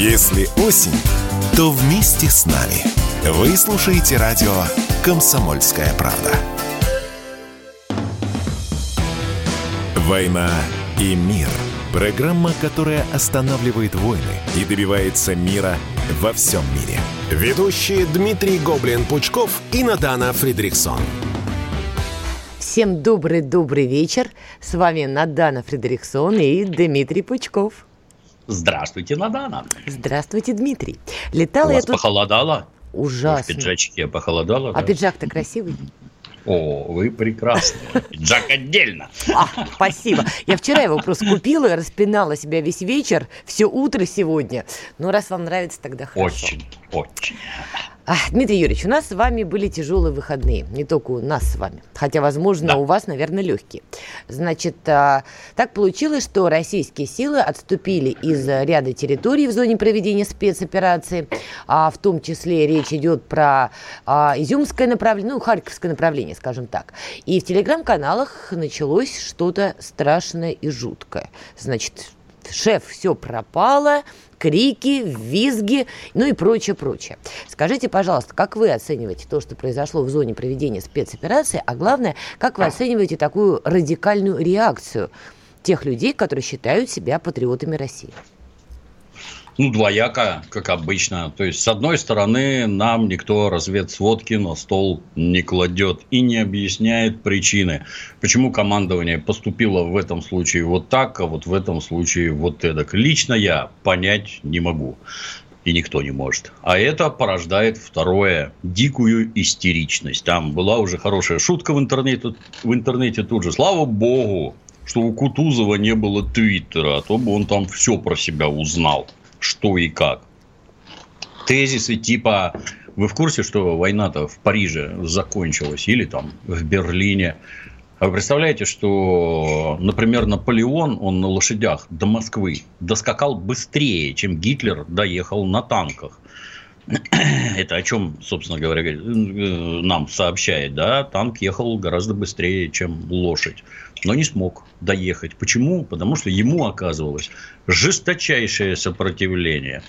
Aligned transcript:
Если 0.00 0.46
осень, 0.64 0.94
то 1.56 1.72
вместе 1.72 2.30
с 2.30 2.46
нами. 2.46 2.84
Вы 3.32 3.56
слушаете 3.56 4.16
радио 4.16 4.62
«Комсомольская 5.02 5.92
правда». 5.94 6.30
«Война 9.96 10.52
и 11.00 11.16
мир»– 11.16 11.48
программа, 11.92 12.52
которая 12.60 13.04
останавливает 13.12 13.96
войны 13.96 14.22
и 14.56 14.64
добивается 14.64 15.34
мира 15.34 15.76
во 16.20 16.32
всем 16.32 16.62
мире. 16.74 17.00
Ведущие 17.32 18.06
Дмитрий 18.06 18.60
Гоблин-Пучков 18.60 19.50
и 19.72 19.82
Надана 19.82 20.32
Фридриксон. 20.32 21.00
Всем 22.60 23.02
добрый-добрый 23.02 23.88
вечер. 23.88 24.30
С 24.60 24.74
вами 24.74 25.06
Надана 25.06 25.64
Фредериксон 25.64 26.38
и 26.38 26.64
Дмитрий 26.64 27.22
Пучков. 27.22 27.87
Здравствуйте, 28.48 29.14
Надана. 29.14 29.66
Здравствуйте, 29.86 30.54
Дмитрий. 30.54 30.98
Летала 31.34 31.66
У 31.66 31.70
я 31.70 31.76
вас 31.76 31.84
тут... 31.84 31.96
похолодало? 31.96 32.66
Ужасно. 32.94 33.42
В 33.54 33.56
пиджачке 33.56 34.08
похолодало? 34.08 34.70
А 34.70 34.80
да? 34.80 34.82
пиджак-то 34.82 35.28
красивый. 35.28 35.76
О, 36.46 36.90
вы 36.90 37.10
прекрасны. 37.10 37.78
Пиджак 38.08 38.48
отдельно. 38.48 39.10
А, 39.34 39.48
спасибо. 39.74 40.24
Я 40.46 40.56
вчера 40.56 40.80
его 40.80 40.98
просто 40.98 41.26
купила, 41.26 41.76
распинала 41.76 42.36
себя 42.36 42.62
весь 42.62 42.80
вечер, 42.80 43.28
все 43.44 43.66
утро 43.66 44.06
сегодня. 44.06 44.64
Ну, 44.96 45.10
раз 45.10 45.28
вам 45.28 45.44
нравится, 45.44 45.78
тогда 45.82 46.06
хорошо. 46.06 46.46
Очень, 46.46 46.64
очень. 46.90 47.36
Дмитрий 48.30 48.58
Юрьевич, 48.58 48.86
у 48.86 48.88
нас 48.88 49.08
с 49.08 49.12
вами 49.12 49.42
были 49.42 49.68
тяжелые 49.68 50.14
выходные. 50.14 50.62
Не 50.70 50.84
только 50.84 51.10
у 51.10 51.20
нас 51.20 51.42
с 51.42 51.56
вами. 51.56 51.82
Хотя, 51.94 52.22
возможно, 52.22 52.68
Да. 52.68 52.76
у 52.76 52.84
вас, 52.84 53.06
наверное, 53.06 53.42
легкие. 53.42 53.82
Значит, 54.28 54.76
а, 54.88 55.24
так 55.56 55.74
получилось, 55.74 56.24
что 56.24 56.48
российские 56.48 57.06
силы 57.06 57.40
отступили 57.40 58.10
из 58.22 58.48
ряда 58.48 58.94
территорий 58.94 59.46
в 59.46 59.52
зоне 59.52 59.76
проведения 59.76 60.24
спецоперации. 60.24 61.28
А, 61.66 61.90
в 61.90 61.98
том 61.98 62.20
числе 62.22 62.66
речь 62.66 62.94
идет 62.94 63.24
про 63.24 63.72
а, 64.06 64.34
Изюмское 64.38 64.86
направление, 64.86 65.34
ну, 65.34 65.40
Харьковское 65.40 65.90
направление, 65.90 66.34
скажем 66.34 66.66
так. 66.66 66.94
И 67.26 67.40
в 67.40 67.44
телеграм-каналах 67.44 68.52
началось 68.52 69.18
что-то 69.18 69.74
страшное 69.78 70.52
и 70.52 70.70
жуткое. 70.70 71.28
Значит, 71.58 72.10
шеф, 72.50 72.86
все 72.86 73.14
пропало, 73.14 74.02
крики, 74.38 75.02
визги, 75.04 75.86
ну 76.14 76.26
и 76.26 76.32
прочее, 76.32 76.74
прочее. 76.74 77.18
Скажите, 77.48 77.88
пожалуйста, 77.88 78.34
как 78.34 78.56
вы 78.56 78.70
оцениваете 78.70 79.26
то, 79.28 79.40
что 79.40 79.56
произошло 79.56 80.02
в 80.02 80.10
зоне 80.10 80.34
проведения 80.34 80.80
спецоперации, 80.80 81.62
а 81.64 81.74
главное, 81.74 82.14
как 82.38 82.58
вы 82.58 82.66
оцениваете 82.66 83.16
такую 83.16 83.60
радикальную 83.64 84.38
реакцию 84.38 85.10
тех 85.62 85.84
людей, 85.84 86.12
которые 86.12 86.42
считают 86.42 86.88
себя 86.88 87.18
патриотами 87.18 87.76
России? 87.76 88.10
Ну, 89.58 89.72
двояко, 89.72 90.44
как 90.50 90.68
обычно. 90.68 91.32
То 91.36 91.42
есть, 91.42 91.60
с 91.60 91.66
одной 91.66 91.98
стороны, 91.98 92.68
нам 92.68 93.08
никто 93.08 93.50
разведсводки 93.50 94.34
на 94.34 94.54
стол 94.54 95.02
не 95.16 95.42
кладет 95.42 96.02
и 96.12 96.20
не 96.20 96.36
объясняет 96.36 97.24
причины, 97.24 97.84
почему 98.20 98.52
командование 98.52 99.18
поступило 99.18 99.82
в 99.82 99.96
этом 99.96 100.22
случае 100.22 100.64
вот 100.64 100.88
так, 100.88 101.18
а 101.18 101.26
вот 101.26 101.46
в 101.46 101.52
этом 101.52 101.80
случае 101.80 102.30
вот 102.30 102.64
эдак. 102.64 102.94
Лично 102.94 103.34
я 103.34 103.70
понять 103.82 104.38
не 104.44 104.60
могу. 104.60 104.96
И 105.64 105.72
никто 105.72 106.02
не 106.02 106.12
может. 106.12 106.52
А 106.62 106.78
это 106.78 107.10
порождает 107.10 107.78
второе, 107.78 108.52
дикую 108.62 109.32
истеричность. 109.34 110.24
Там 110.24 110.52
была 110.52 110.78
уже 110.78 110.98
хорошая 110.98 111.40
шутка 111.40 111.74
в 111.74 111.80
интернете, 111.80 112.36
в 112.62 112.72
интернете 112.72 113.24
тут 113.24 113.42
же. 113.42 113.50
Слава 113.50 113.86
богу, 113.86 114.54
что 114.84 115.00
у 115.00 115.12
Кутузова 115.12 115.74
не 115.74 115.96
было 115.96 116.24
твиттера, 116.24 116.98
а 116.98 117.02
то 117.02 117.18
бы 117.18 117.34
он 117.34 117.44
там 117.44 117.66
все 117.66 117.98
про 117.98 118.14
себя 118.14 118.48
узнал, 118.48 119.08
что 119.38 119.76
и 119.78 119.88
как. 119.88 120.22
Тезисы 121.46 121.96
типа 121.96 122.60
вы 122.98 123.06
в 123.06 123.14
курсе, 123.14 123.44
что 123.44 123.76
война-то 123.78 124.26
в 124.26 124.38
Париже 124.40 124.98
закончилась 125.04 125.86
или 125.86 126.04
там 126.04 126.32
в 126.46 126.64
Берлине? 126.64 127.36
А 128.00 128.06
вы 128.06 128.14
представляете, 128.14 128.64
что, 128.64 129.76
например, 129.80 130.26
Наполеон, 130.26 130.98
он 131.00 131.20
на 131.20 131.28
лошадях 131.28 131.86
до 131.90 132.06
Москвы 132.06 132.62
доскакал 132.80 133.36
быстрее, 133.36 134.14
чем 134.14 134.36
Гитлер 134.38 134.84
доехал 134.88 135.46
на 135.46 135.62
танках. 135.62 136.18
Это 137.56 137.76
о 137.76 137.82
чем, 137.82 138.16
собственно 138.20 138.58
говоря, 138.58 138.82
э, 138.82 138.94
нам 138.94 140.08
сообщает, 140.08 140.74
да? 140.74 141.04
Танк 141.04 141.40
ехал 141.40 141.78
гораздо 141.78 142.14
быстрее, 142.14 142.68
чем 142.68 143.10
лошадь, 143.10 143.62
но 144.04 144.14
не 144.14 144.24
смог 144.24 144.64
доехать. 144.80 145.36
Почему? 145.36 145.84
Потому 145.84 146.16
что 146.16 146.30
ему 146.30 146.66
оказывалось 146.66 147.30
жесточайшее 147.66 148.76
сопротивление. 148.76 149.82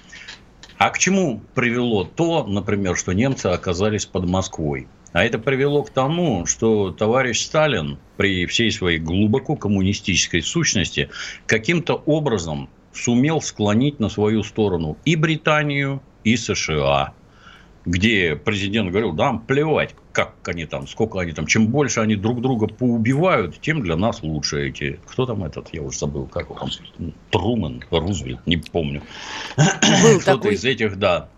А 0.78 0.90
к 0.92 0.98
чему 0.98 1.42
привело 1.56 2.06
то, 2.06 2.46
например, 2.46 2.96
что 2.96 3.14
немцы 3.14 3.48
оказались 3.48 4.06
под 4.06 4.26
Москвой? 4.26 4.88
А 5.12 5.26
это 5.26 5.40
привело 5.40 5.84
к 5.84 5.90
тому, 5.90 6.46
что 6.46 6.92
товарищ 6.92 7.42
Сталин 7.42 7.98
при 8.16 8.46
всей 8.46 8.72
своей 8.72 9.00
глубоко 9.00 9.56
коммунистической 9.56 10.42
сущности 10.42 11.10
каким-то 11.48 11.96
образом 11.96 12.70
сумел 12.94 13.42
склонить 13.42 14.00
на 14.00 14.10
свою 14.10 14.44
сторону 14.44 14.98
и 15.06 15.16
Британию, 15.16 16.02
и 16.24 16.38
США, 16.38 17.14
где 17.86 18.36
президент 18.36 18.90
говорил, 18.90 19.14
да, 19.14 19.34
плевать, 19.34 19.96
как 20.12 20.36
они 20.46 20.66
там, 20.66 20.88
сколько 20.88 21.20
они 21.20 21.32
там, 21.32 21.48
чем 21.48 21.68
больше 21.68 22.02
они 22.02 22.16
друг 22.16 22.42
друга 22.42 22.68
поубивают, 22.68 23.60
тем 23.62 23.82
для 23.82 23.96
нас 23.96 24.22
лучше 24.22 24.68
эти. 24.68 25.00
Кто 25.08 25.26
там 25.26 25.44
этот, 25.44 25.70
я 25.74 25.82
уже 25.82 25.98
забыл, 25.98 26.26
как 26.28 26.52
он, 26.52 26.70
Труман, 27.32 27.84
Рузвельт, 27.90 28.46
не 28.46 28.58
помню. 28.58 29.02
Был 29.58 30.20
Кто-то 30.20 30.38
такой. 30.38 30.56
из 30.56 30.66
этих, 30.66 30.98
да, 30.98 31.30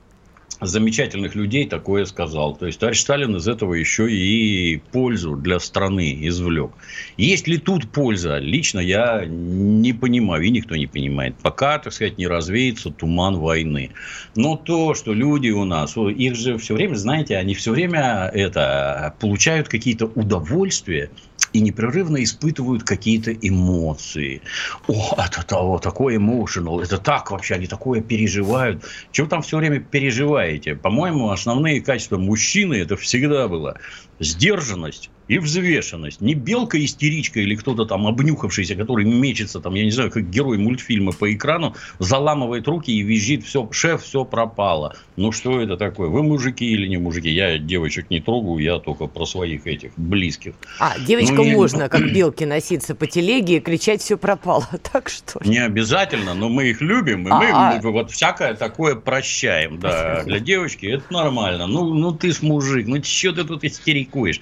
замечательных 0.61 1.35
людей 1.35 1.67
такое 1.67 2.05
сказал. 2.05 2.55
То 2.55 2.67
есть, 2.67 2.79
товарищ 2.79 2.99
Сталин 2.99 3.35
из 3.35 3.47
этого 3.47 3.73
еще 3.73 4.11
и 4.11 4.77
пользу 4.91 5.35
для 5.35 5.59
страны 5.59 6.17
извлек. 6.27 6.71
Есть 7.17 7.47
ли 7.47 7.57
тут 7.57 7.91
польза? 7.91 8.37
Лично 8.37 8.79
я 8.79 9.25
не 9.25 9.93
понимаю, 9.93 10.43
и 10.43 10.49
никто 10.51 10.75
не 10.75 10.87
понимает. 10.87 11.35
Пока, 11.41 11.79
так 11.79 11.93
сказать, 11.93 12.17
не 12.17 12.27
развеется 12.27 12.91
туман 12.91 13.37
войны. 13.37 13.89
Но 14.35 14.55
то, 14.55 14.93
что 14.93 15.13
люди 15.13 15.49
у 15.49 15.65
нас, 15.65 15.97
их 15.97 16.35
же 16.35 16.57
все 16.57 16.75
время, 16.75 16.95
знаете, 16.95 17.37
они 17.37 17.55
все 17.55 17.71
время 17.71 18.29
это, 18.33 19.15
получают 19.19 19.67
какие-то 19.67 20.05
удовольствия 20.05 21.09
и 21.53 21.61
непрерывно 21.61 22.23
испытывают 22.23 22.83
какие-то 22.83 23.33
эмоции. 23.33 24.43
О, 24.87 25.15
это 25.17 25.45
того, 25.45 25.79
такой 25.79 26.15
emotional, 26.15 26.81
это 26.81 26.97
так 26.97 27.31
вообще, 27.31 27.55
они 27.55 27.67
такое 27.67 28.01
переживают. 28.01 28.85
Чего 29.11 29.27
там 29.27 29.41
все 29.41 29.57
время 29.57 29.79
переживаете? 29.79 30.75
По-моему, 30.75 31.29
основные 31.29 31.81
качества 31.81 32.17
мужчины 32.17 32.75
это 32.75 32.95
всегда 32.95 33.47
было 33.47 33.77
сдержанность 34.19 35.11
и 35.31 35.39
взвешенность. 35.39 36.19
Не 36.19 36.33
белка-истеричка 36.33 37.39
или 37.39 37.55
кто-то 37.55 37.85
там 37.85 38.05
обнюхавшийся, 38.05 38.75
который 38.75 39.05
мечется, 39.05 39.61
там, 39.61 39.75
я 39.75 39.85
не 39.85 39.91
знаю, 39.91 40.11
как 40.11 40.29
герой 40.29 40.57
мультфильма 40.57 41.13
по 41.13 41.33
экрану, 41.33 41.73
заламывает 41.99 42.67
руки 42.67 42.91
и 42.91 43.01
визжит, 43.01 43.45
все, 43.45 43.69
шеф, 43.71 44.03
все 44.03 44.25
пропало. 44.25 44.93
Ну, 45.15 45.31
что 45.31 45.61
это 45.61 45.77
такое? 45.77 46.09
Вы 46.09 46.23
мужики 46.23 46.65
или 46.65 46.85
не 46.85 46.97
мужики? 46.97 47.29
Я 47.29 47.57
девочек 47.57 48.09
не 48.09 48.19
трогаю, 48.19 48.57
я 48.57 48.79
только 48.79 49.07
про 49.07 49.25
своих 49.25 49.67
этих 49.67 49.91
близких. 49.95 50.53
А, 50.79 50.99
девочкам 50.99 51.37
Ну, 51.37 51.43
не- 51.45 51.55
можно, 51.55 51.87
как 51.87 52.11
белки, 52.11 52.43
носиться 52.43 52.93
по 52.93 53.07
телеге 53.07 53.57
и 53.57 53.59
кричать 53.61 54.01
«все 54.01 54.17
пропало». 54.17 54.67
Так 54.91 55.07
что 55.07 55.39
ли? 55.39 55.49
Не 55.49 55.59
обязательно, 55.59 56.33
но 56.33 56.49
мы 56.49 56.71
их 56.71 56.81
любим, 56.81 57.25
и 57.29 57.31
А, 57.31 57.39
мы 57.39 57.49
а. 57.53 57.79
мы 57.81 57.91
вот 57.91 58.11
всякое 58.11 58.53
такое 58.55 58.95
прощаем. 58.95 59.79
Да, 59.79 60.23
для 60.25 60.39
девочки 60.39 60.87
это 60.87 61.05
нормально. 61.09 61.67
Ну, 61.67 61.93
ну 61.93 62.11
ты 62.11 62.33
ж 62.33 62.41
мужик, 62.41 62.85
ну 62.87 63.01
что 63.01 63.31
ты 63.31 63.45
тут 63.45 63.63
истерикуешь? 63.63 64.41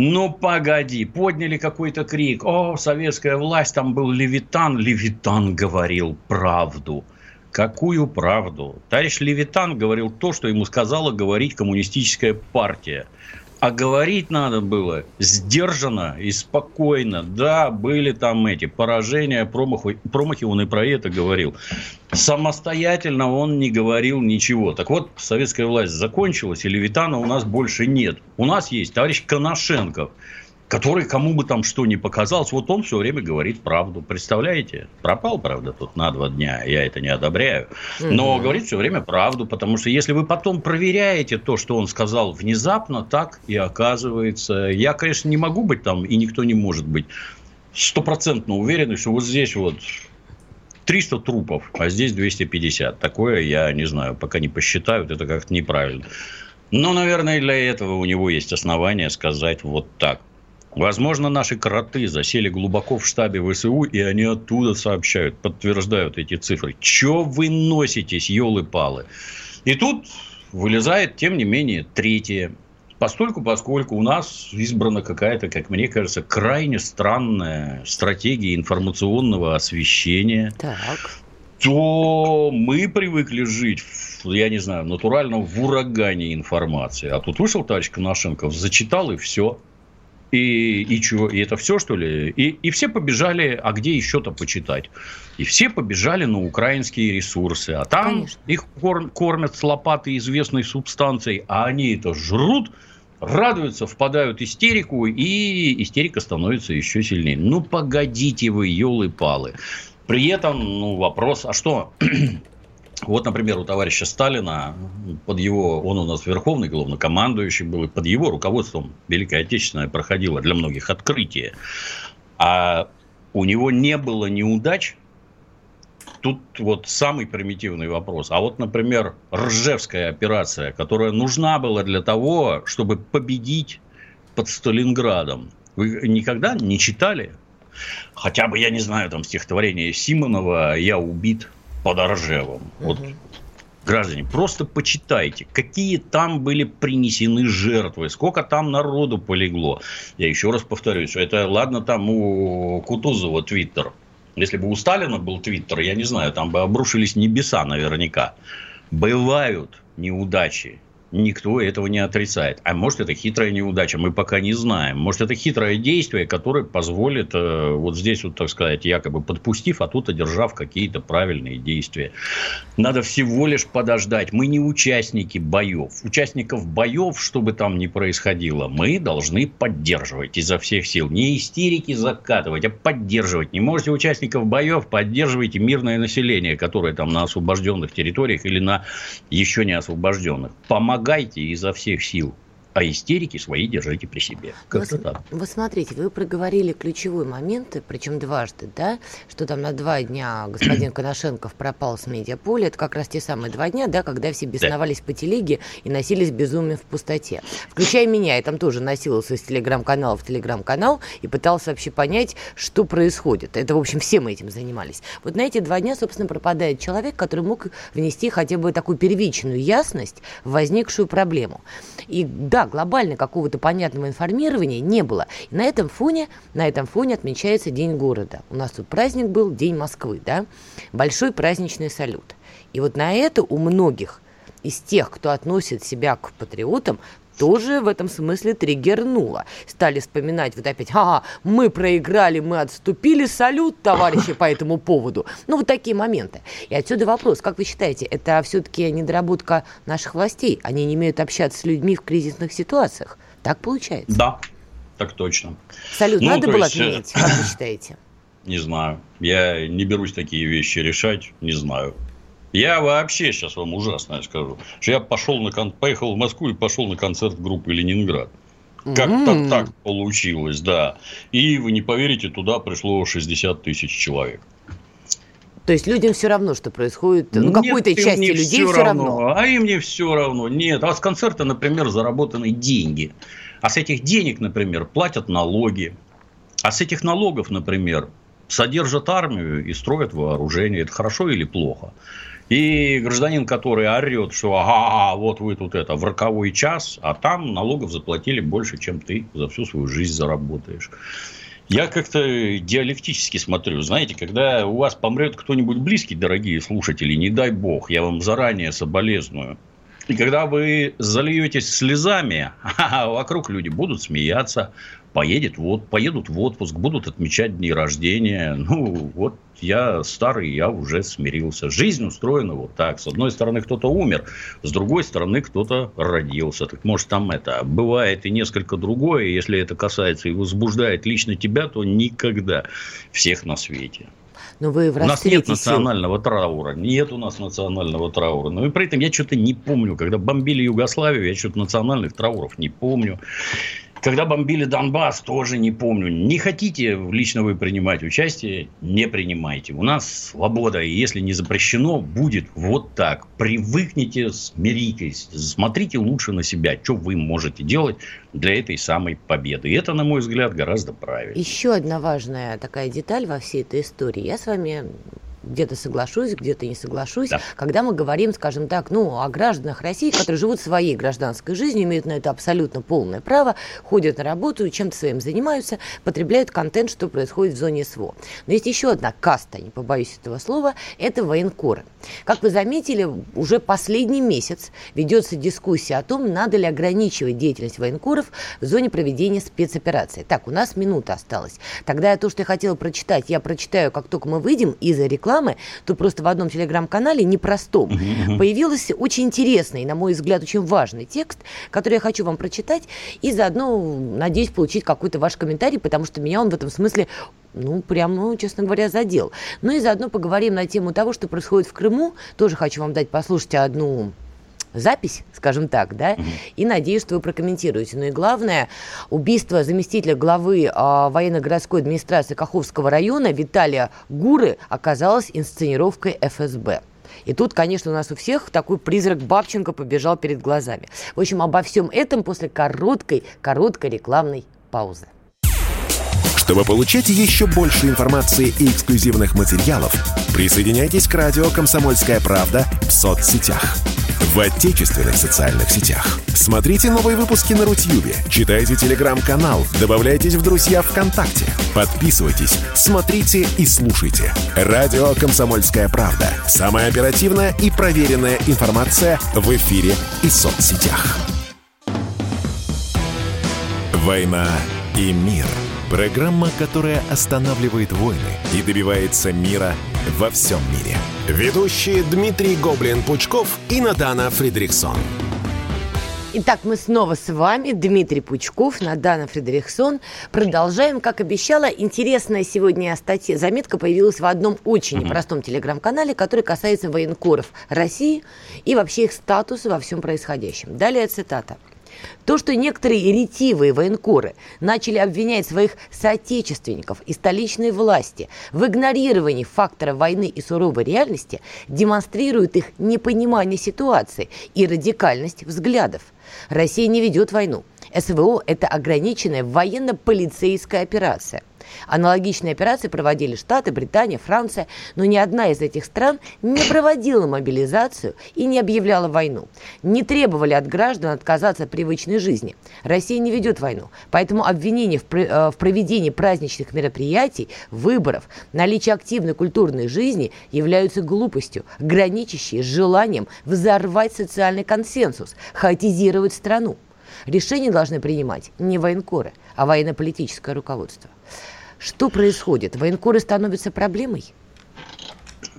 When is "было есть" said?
256.48-256.76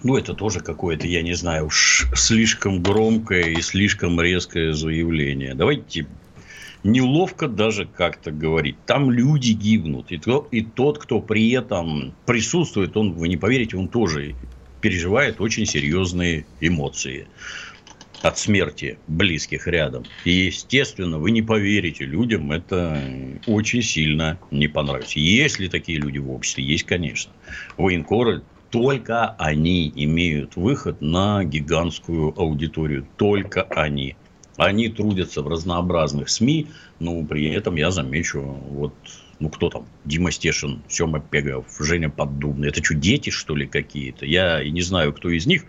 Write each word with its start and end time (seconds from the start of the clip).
Ну, 0.04 0.16
это 0.18 0.34
тоже 0.34 0.62
какое-то, 0.62 1.08
я 1.08 1.22
не 1.22 1.34
знаю, 1.34 1.68
уж 1.68 2.08
слишком 2.16 2.82
громкое 2.82 3.50
и 3.50 3.62
слишком 3.62 4.20
резкое 4.22 4.74
заявление. 4.74 5.56
Давайте 5.56 6.08
неловко 6.84 7.48
даже 7.48 7.86
как-то 7.86 8.32
говорить. 8.32 8.78
Там 8.86 9.12
люди 9.12 9.52
гибнут. 9.52 10.12
И, 10.12 10.18
то, 10.18 10.48
и 10.52 10.62
тот, 10.62 11.00
кто 11.00 11.20
при 11.20 11.52
этом 11.52 12.14
присутствует, 12.26 12.96
он, 12.96 13.14
вы 13.14 13.28
не 13.28 13.38
поверите, 13.38 13.78
он 13.78 13.88
тоже 13.88 14.36
переживает 14.82 15.42
очень 15.42 15.66
серьезные 15.66 16.46
эмоции 16.62 17.28
от 18.22 18.38
смерти 18.38 18.98
близких 19.08 19.68
рядом. 19.68 20.04
И, 20.26 20.32
естественно, 20.32 21.20
вы 21.20 21.32
не 21.32 21.42
поверите, 21.42 22.06
людям 22.06 22.52
это 22.52 23.02
очень 23.48 23.82
сильно 23.82 24.40
не 24.52 24.68
понравится. 24.68 25.20
Есть 25.20 25.60
ли 25.60 25.70
такие 25.70 26.00
люди 26.00 26.18
в 26.18 26.32
обществе? 26.32 26.64
Есть, 26.64 26.84
конечно. 26.84 27.32
Военкоры 27.78 28.44
только 28.70 29.30
они 29.40 29.92
имеют 29.96 30.56
выход 30.56 31.02
на 31.02 31.44
гигантскую 31.44 32.40
аудиторию. 32.40 33.08
Только 33.18 33.64
они. 33.64 34.16
Они 34.58 34.90
трудятся 34.90 35.42
в 35.42 35.48
разнообразных 35.48 36.30
СМИ, 36.30 36.68
но 37.00 37.24
при 37.24 37.50
этом 37.50 37.78
я 37.78 37.92
замечу, 37.92 38.42
вот 38.42 38.94
ну, 39.40 39.50
кто 39.50 39.70
там, 39.70 39.88
Дима 40.06 40.32
Стешин, 40.32 40.84
Сема 40.88 41.20
Пегов, 41.20 41.66
Женя 41.80 42.10
Поддубный. 42.10 42.70
Это 42.70 42.84
что, 42.84 42.94
дети, 42.94 43.30
что 43.30 43.56
ли, 43.56 43.66
какие-то? 43.68 44.26
Я 44.26 44.62
и 44.62 44.70
не 44.72 44.82
знаю, 44.82 45.14
кто 45.14 45.30
из 45.30 45.46
них, 45.46 45.64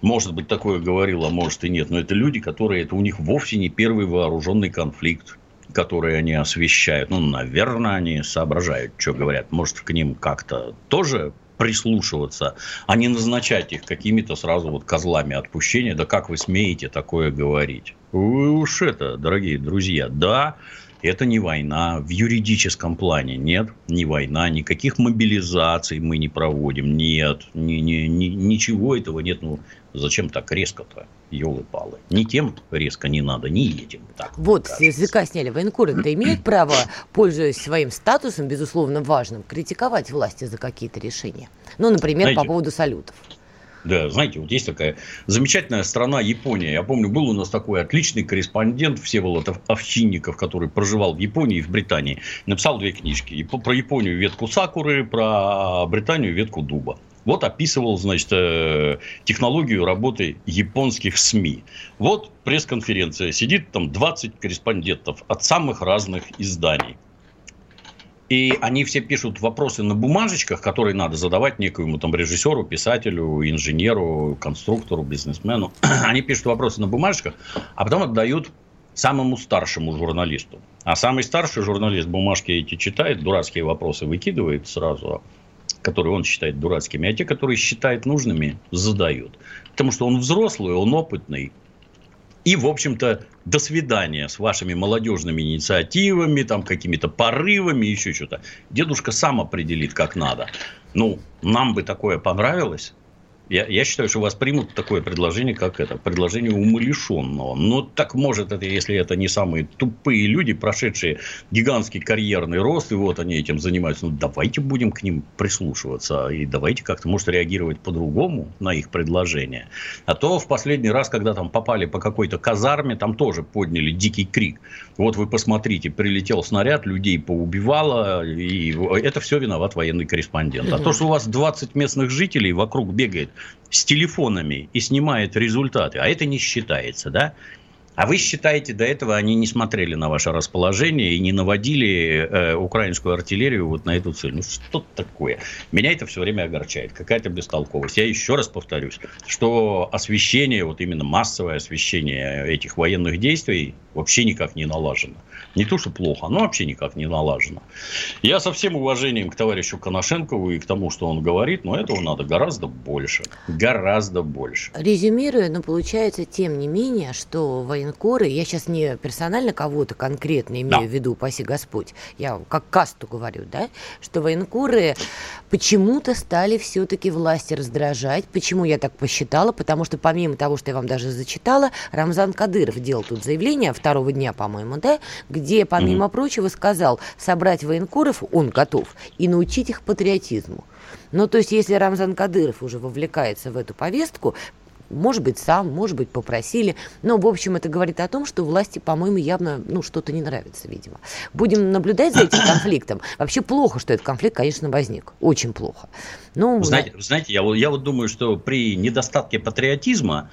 может 0.00 0.34
быть, 0.34 0.48
такое 0.48 0.80
говорил, 0.80 1.24
а 1.24 1.30
может 1.30 1.64
и 1.64 1.68
нет. 1.68 1.90
Но 1.90 2.00
это 2.00 2.14
люди, 2.14 2.40
которые, 2.40 2.84
это 2.84 2.94
у 2.94 3.00
них 3.00 3.20
вовсе 3.20 3.58
не 3.58 3.68
первый 3.68 4.06
вооруженный 4.06 4.70
конфликт 4.70 5.38
который 5.72 6.18
они 6.18 6.34
освещают. 6.34 7.08
Ну, 7.08 7.18
наверное, 7.18 7.94
они 7.94 8.22
соображают, 8.22 8.92
что 8.98 9.14
говорят. 9.14 9.52
Может, 9.52 9.80
к 9.80 9.90
ним 9.90 10.14
как-то 10.14 10.74
тоже 10.88 11.32
прислушиваться, 11.56 12.56
а 12.86 12.96
не 12.96 13.08
назначать 13.08 13.72
их 13.72 13.84
какими-то 13.84 14.34
сразу 14.34 14.70
вот 14.70 14.84
козлами 14.84 15.36
отпущения. 15.36 15.94
Да 15.94 16.04
как 16.04 16.28
вы 16.28 16.36
смеете 16.36 16.88
такое 16.88 17.30
говорить? 17.30 17.94
Вы 18.10 18.50
уж 18.50 18.82
это, 18.82 19.16
дорогие 19.16 19.58
друзья, 19.58 20.08
да, 20.08 20.56
это 21.02 21.26
не 21.26 21.38
война. 21.38 22.00
В 22.00 22.08
юридическом 22.08 22.96
плане 22.96 23.36
нет, 23.36 23.68
не 23.88 24.04
война. 24.04 24.48
Никаких 24.48 24.98
мобилизаций 24.98 25.98
мы 25.98 26.18
не 26.18 26.28
проводим. 26.28 26.96
Нет, 26.96 27.42
ни, 27.54 27.74
ни, 27.74 28.06
ни, 28.06 28.26
ничего 28.26 28.96
этого 28.96 29.20
нет. 29.20 29.42
Ну, 29.42 29.60
зачем 29.92 30.28
так 30.28 30.50
резко-то? 30.52 31.06
елы-палы. 31.32 31.98
Ни 32.10 32.24
тем 32.24 32.54
резко 32.70 33.08
не 33.08 33.22
надо, 33.22 33.48
ни 33.48 33.82
этим. 33.82 34.02
Так, 34.16 34.36
вот, 34.36 34.66
с 34.66 34.80
языка 34.80 35.24
сняли. 35.24 35.50
Военкоры-то 35.50 36.12
имеют 36.12 36.42
право, 36.44 36.74
пользуясь 37.12 37.56
своим 37.56 37.90
статусом, 37.90 38.48
безусловно, 38.48 39.02
важным, 39.02 39.42
критиковать 39.42 40.10
власти 40.10 40.44
за 40.44 40.58
какие-то 40.58 41.00
решения. 41.00 41.48
Ну, 41.78 41.90
например, 41.90 42.26
Знаете, 42.26 42.40
по 42.40 42.44
поводу 42.44 42.70
салютов. 42.70 43.16
Да, 43.84 44.08
знаете, 44.08 44.38
вот 44.38 44.50
есть 44.50 44.66
такая 44.66 44.96
замечательная 45.26 45.82
страна 45.82 46.20
Япония. 46.20 46.72
Я 46.72 46.82
помню, 46.82 47.08
был 47.08 47.28
у 47.28 47.32
нас 47.32 47.50
такой 47.50 47.80
отличный 47.80 48.22
корреспондент 48.22 49.00
Всеволод 49.00 49.48
Овчинников, 49.66 50.36
который 50.36 50.68
проживал 50.68 51.14
в 51.14 51.18
Японии 51.18 51.58
и 51.58 51.62
в 51.62 51.68
Британии. 51.68 52.18
Написал 52.46 52.78
две 52.78 52.92
книжки. 52.92 53.42
Про 53.42 53.74
Японию 53.74 54.18
ветку 54.18 54.46
сакуры, 54.46 55.04
про 55.04 55.86
Британию 55.86 56.32
ветку 56.32 56.62
дуба. 56.62 56.98
Вот 57.24 57.44
описывал, 57.44 57.98
значит, 57.98 58.28
э, 58.32 58.98
технологию 59.24 59.84
работы 59.84 60.36
японских 60.46 61.18
СМИ. 61.18 61.62
Вот 61.98 62.32
пресс-конференция. 62.44 63.32
Сидит 63.32 63.70
там 63.70 63.92
20 63.92 64.40
корреспондентов 64.40 65.22
от 65.28 65.44
самых 65.44 65.82
разных 65.82 66.24
изданий. 66.38 66.96
И 68.32 68.56
они 68.62 68.84
все 68.84 69.02
пишут 69.02 69.42
вопросы 69.42 69.82
на 69.82 69.94
бумажечках, 69.94 70.62
которые 70.62 70.94
надо 70.94 71.18
задавать 71.18 71.58
некоему 71.58 71.98
там 71.98 72.14
режиссеру, 72.14 72.64
писателю, 72.64 73.46
инженеру, 73.46 74.38
конструктору, 74.40 75.02
бизнесмену. 75.02 75.70
Они 76.02 76.22
пишут 76.22 76.46
вопросы 76.46 76.80
на 76.80 76.86
бумажечках, 76.86 77.34
а 77.74 77.84
потом 77.84 78.04
отдают 78.04 78.50
самому 78.94 79.36
старшему 79.36 79.94
журналисту. 79.98 80.60
А 80.82 80.96
самый 80.96 81.24
старший 81.24 81.62
журналист 81.62 82.08
бумажки 82.08 82.52
эти 82.52 82.76
читает, 82.76 83.22
дурацкие 83.22 83.64
вопросы 83.64 84.06
выкидывает 84.06 84.66
сразу, 84.66 85.22
которые 85.82 86.14
он 86.14 86.24
считает 86.24 86.58
дурацкими, 86.58 87.10
а 87.10 87.12
те, 87.12 87.26
которые 87.26 87.58
считает 87.58 88.06
нужными, 88.06 88.56
задают. 88.70 89.38
Потому 89.72 89.92
что 89.92 90.06
он 90.06 90.20
взрослый, 90.20 90.74
он 90.74 90.94
опытный, 90.94 91.52
и, 92.44 92.56
в 92.56 92.66
общем-то, 92.66 93.24
до 93.44 93.58
свидания 93.58 94.28
с 94.28 94.38
вашими 94.38 94.74
молодежными 94.74 95.42
инициативами, 95.42 96.42
там, 96.42 96.62
какими-то 96.62 97.08
порывами, 97.08 97.86
еще 97.86 98.12
что-то. 98.12 98.42
Дедушка 98.70 99.12
сам 99.12 99.40
определит, 99.40 99.94
как 99.94 100.16
надо. 100.16 100.48
Ну, 100.94 101.20
нам 101.42 101.74
бы 101.74 101.82
такое 101.82 102.18
понравилось. 102.18 102.94
Я, 103.52 103.66
я 103.66 103.84
считаю, 103.84 104.08
что 104.08 104.20
вас 104.20 104.34
примут 104.34 104.72
такое 104.72 105.02
предложение, 105.02 105.54
как 105.54 105.78
это, 105.78 105.98
предложение 105.98 106.52
умалишенного. 106.52 107.54
Но 107.54 107.82
так 107.82 108.14
может 108.14 108.50
это, 108.50 108.64
если 108.64 108.96
это 108.96 109.14
не 109.14 109.28
самые 109.28 109.68
тупые 109.76 110.26
люди, 110.26 110.54
прошедшие 110.54 111.18
гигантский 111.50 112.00
карьерный 112.00 112.60
рост, 112.60 112.92
и 112.92 112.94
вот 112.94 113.18
они 113.18 113.34
этим 113.34 113.58
занимаются. 113.58 114.06
Ну, 114.06 114.12
давайте 114.18 114.62
будем 114.62 114.90
к 114.90 115.02
ним 115.02 115.22
прислушиваться, 115.36 116.28
и 116.28 116.46
давайте 116.46 116.82
как-то, 116.82 117.08
может, 117.08 117.28
реагировать 117.28 117.78
по-другому 117.78 118.50
на 118.58 118.72
их 118.72 118.88
предложение. 118.88 119.68
А 120.06 120.14
то 120.14 120.38
в 120.38 120.48
последний 120.48 120.90
раз, 120.90 121.10
когда 121.10 121.34
там 121.34 121.50
попали 121.50 121.84
по 121.84 121.98
какой-то 121.98 122.38
казарме, 122.38 122.96
там 122.96 123.14
тоже 123.14 123.42
подняли 123.42 123.90
дикий 123.90 124.24
крик. 124.24 124.62
Вот 124.96 125.16
вы 125.16 125.26
посмотрите, 125.26 125.90
прилетел 125.90 126.42
снаряд, 126.42 126.86
людей 126.86 127.18
поубивало, 127.18 128.24
и 128.24 128.74
это 129.02 129.20
все 129.20 129.38
виноват 129.38 129.74
военный 129.74 130.06
корреспондент. 130.06 130.72
А 130.72 130.78
то, 130.78 130.94
что 130.94 131.04
у 131.04 131.08
вас 131.08 131.26
20 131.26 131.74
местных 131.74 132.08
жителей 132.08 132.54
вокруг 132.54 132.94
бегает 132.94 133.28
с 133.70 133.84
телефонами 133.84 134.68
и 134.72 134.80
снимает 134.80 135.36
результаты, 135.36 135.98
а 135.98 136.06
это 136.06 136.26
не 136.26 136.38
считается, 136.38 137.10
да? 137.10 137.34
А 137.94 138.06
вы 138.06 138.16
считаете, 138.16 138.72
до 138.72 138.84
этого 138.84 139.16
они 139.16 139.34
не 139.34 139.46
смотрели 139.46 139.94
на 139.94 140.08
ваше 140.08 140.32
расположение 140.32 141.12
и 141.12 141.18
не 141.18 141.32
наводили 141.32 142.26
э, 142.30 142.54
украинскую 142.54 143.14
артиллерию 143.14 143.68
вот 143.68 143.84
на 143.84 143.96
эту 143.96 144.12
цель? 144.12 144.34
Ну, 144.34 144.42
что 144.42 144.84
такое? 144.94 145.40
Меня 145.72 145.92
это 145.92 146.06
все 146.06 146.20
время 146.20 146.44
огорчает. 146.44 146.92
Какая-то 146.92 147.28
бестолковость. 147.28 147.98
Я 147.98 148.06
еще 148.06 148.34
раз 148.34 148.48
повторюсь, 148.48 148.98
что 149.26 149.90
освещение, 149.92 150.64
вот 150.64 150.80
именно 150.80 151.04
массовое 151.04 151.56
освещение 151.56 152.46
этих 152.48 152.78
военных 152.78 153.18
действий 153.18 153.74
вообще 153.94 154.24
никак 154.24 154.56
не 154.56 154.64
налажено. 154.64 155.16
Не 155.54 155.66
то, 155.66 155.76
что 155.76 155.90
плохо, 155.90 156.28
но 156.28 156.40
вообще 156.40 156.64
никак 156.64 156.96
не 156.96 157.06
налажено. 157.06 157.62
Я 158.22 158.40
со 158.40 158.52
всем 158.52 158.76
уважением 158.76 159.28
к 159.28 159.36
товарищу 159.36 159.76
Коношенкову 159.76 160.50
и 160.50 160.58
к 160.58 160.64
тому, 160.64 160.90
что 160.90 161.08
он 161.08 161.22
говорит, 161.22 161.64
но 161.64 161.76
этого 161.76 162.00
надо 162.00 162.24
гораздо 162.24 162.66
больше. 162.66 163.24
Гораздо 163.48 164.22
больше. 164.22 164.72
Резюмируя, 164.74 165.50
но 165.50 165.60
получается, 165.60 166.24
тем 166.24 166.58
не 166.58 166.68
менее, 166.68 167.12
что 167.12 167.62
военкоры, 167.82 168.26
я 168.26 168.44
сейчас 168.44 168.68
не 168.68 168.96
персонально 168.96 169.52
кого-то 169.52 169.94
конкретно 169.94 170.60
имею 170.60 170.70
да. 170.70 170.80
в 170.80 170.90
виду, 170.90 171.14
паси 171.14 171.42
Господь, 171.42 171.94
я 172.18 172.40
как 172.48 172.64
касту 172.70 173.06
говорю, 173.06 173.44
да, 173.50 173.68
что 174.00 174.20
военкоры 174.20 174.94
почему-то 175.50 176.14
стали 176.14 176.58
все-таки 176.58 177.10
власти 177.10 177.54
раздражать. 177.54 178.24
Почему 178.26 178.64
я 178.64 178.78
так 178.78 178.92
посчитала? 178.92 179.52
Потому 179.52 179.84
что 179.84 179.98
помимо 179.98 180.36
того, 180.36 180.56
что 180.56 180.70
я 180.70 180.76
вам 180.76 180.86
даже 180.86 181.10
зачитала, 181.10 181.70
Рамзан 181.90 182.32
Кадыров 182.32 182.80
делал 182.80 183.02
тут 183.02 183.24
заявление 183.24 183.72
второго 183.72 184.12
дня, 184.12 184.32
по-моему, 184.32 184.76
да, 184.76 184.98
где, 185.28 185.64
помимо 185.64 186.06
mm-hmm. 186.06 186.10
прочего, 186.10 186.48
сказал 186.48 187.00
собрать 187.18 187.64
военкоров, 187.64 188.22
он 188.32 188.50
готов, 188.50 188.94
и 189.18 189.28
научить 189.28 189.70
их 189.70 189.82
патриотизму. 189.82 190.64
Ну, 191.10 191.26
то 191.26 191.38
есть, 191.38 191.52
если 191.52 191.74
Рамзан 191.74 192.14
Кадыров 192.14 192.62
уже 192.62 192.78
вовлекается 192.78 193.50
в 193.50 193.56
эту 193.56 193.74
повестку, 193.74 194.34
может 194.92 195.22
быть, 195.22 195.38
сам, 195.38 195.72
может 195.72 195.96
быть, 195.96 196.08
попросили. 196.08 196.76
Но, 197.02 197.18
в 197.18 197.26
общем, 197.26 197.56
это 197.56 197.68
говорит 197.68 198.00
о 198.00 198.08
том, 198.08 198.26
что 198.26 198.44
власти, 198.44 198.78
по-моему, 198.78 199.16
явно 199.16 199.60
ну, 199.66 199.82
что-то 199.82 200.12
не 200.12 200.22
нравится, 200.22 200.68
видимо. 200.68 200.98
Будем 201.32 201.72
наблюдать 201.72 202.14
за 202.14 202.24
этим 202.24 202.38
конфликтом. 202.46 203.00
Вообще 203.18 203.42
плохо, 203.42 203.78
что 203.80 203.92
этот 203.92 204.06
конфликт, 204.06 204.36
конечно, 204.36 204.70
возник. 204.70 205.12
Очень 205.20 205.52
плохо. 205.52 205.88
Ну, 206.34 206.62
знаете, 206.62 206.92
знаете 206.98 207.32
я, 207.32 207.42
я 207.54 207.70
вот 207.70 207.82
думаю, 207.82 208.08
что 208.08 208.36
при 208.36 208.76
недостатке 208.76 209.38
патриотизма 209.38 210.30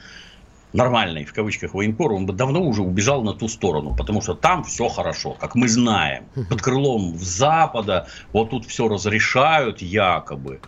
нормальный, 0.73 1.25
в 1.25 1.33
кавычках, 1.33 1.73
военкор, 1.73 2.13
он 2.13 2.25
бы 2.25 2.33
давно 2.33 2.61
уже 2.61 2.81
убежал 2.83 3.23
на 3.23 3.33
ту 3.33 3.47
сторону, 3.47 3.95
потому 3.95 4.21
что 4.21 4.33
там 4.33 4.63
все 4.63 4.87
хорошо, 4.87 5.35
как 5.39 5.55
мы 5.55 5.67
знаем. 5.67 6.25
Под 6.49 6.61
крылом 6.61 7.17
Запада, 7.17 8.07
вот 8.33 8.51
тут 8.51 8.65
все 8.65 8.87
разрешают 8.87 9.81
якобы. 9.81 10.59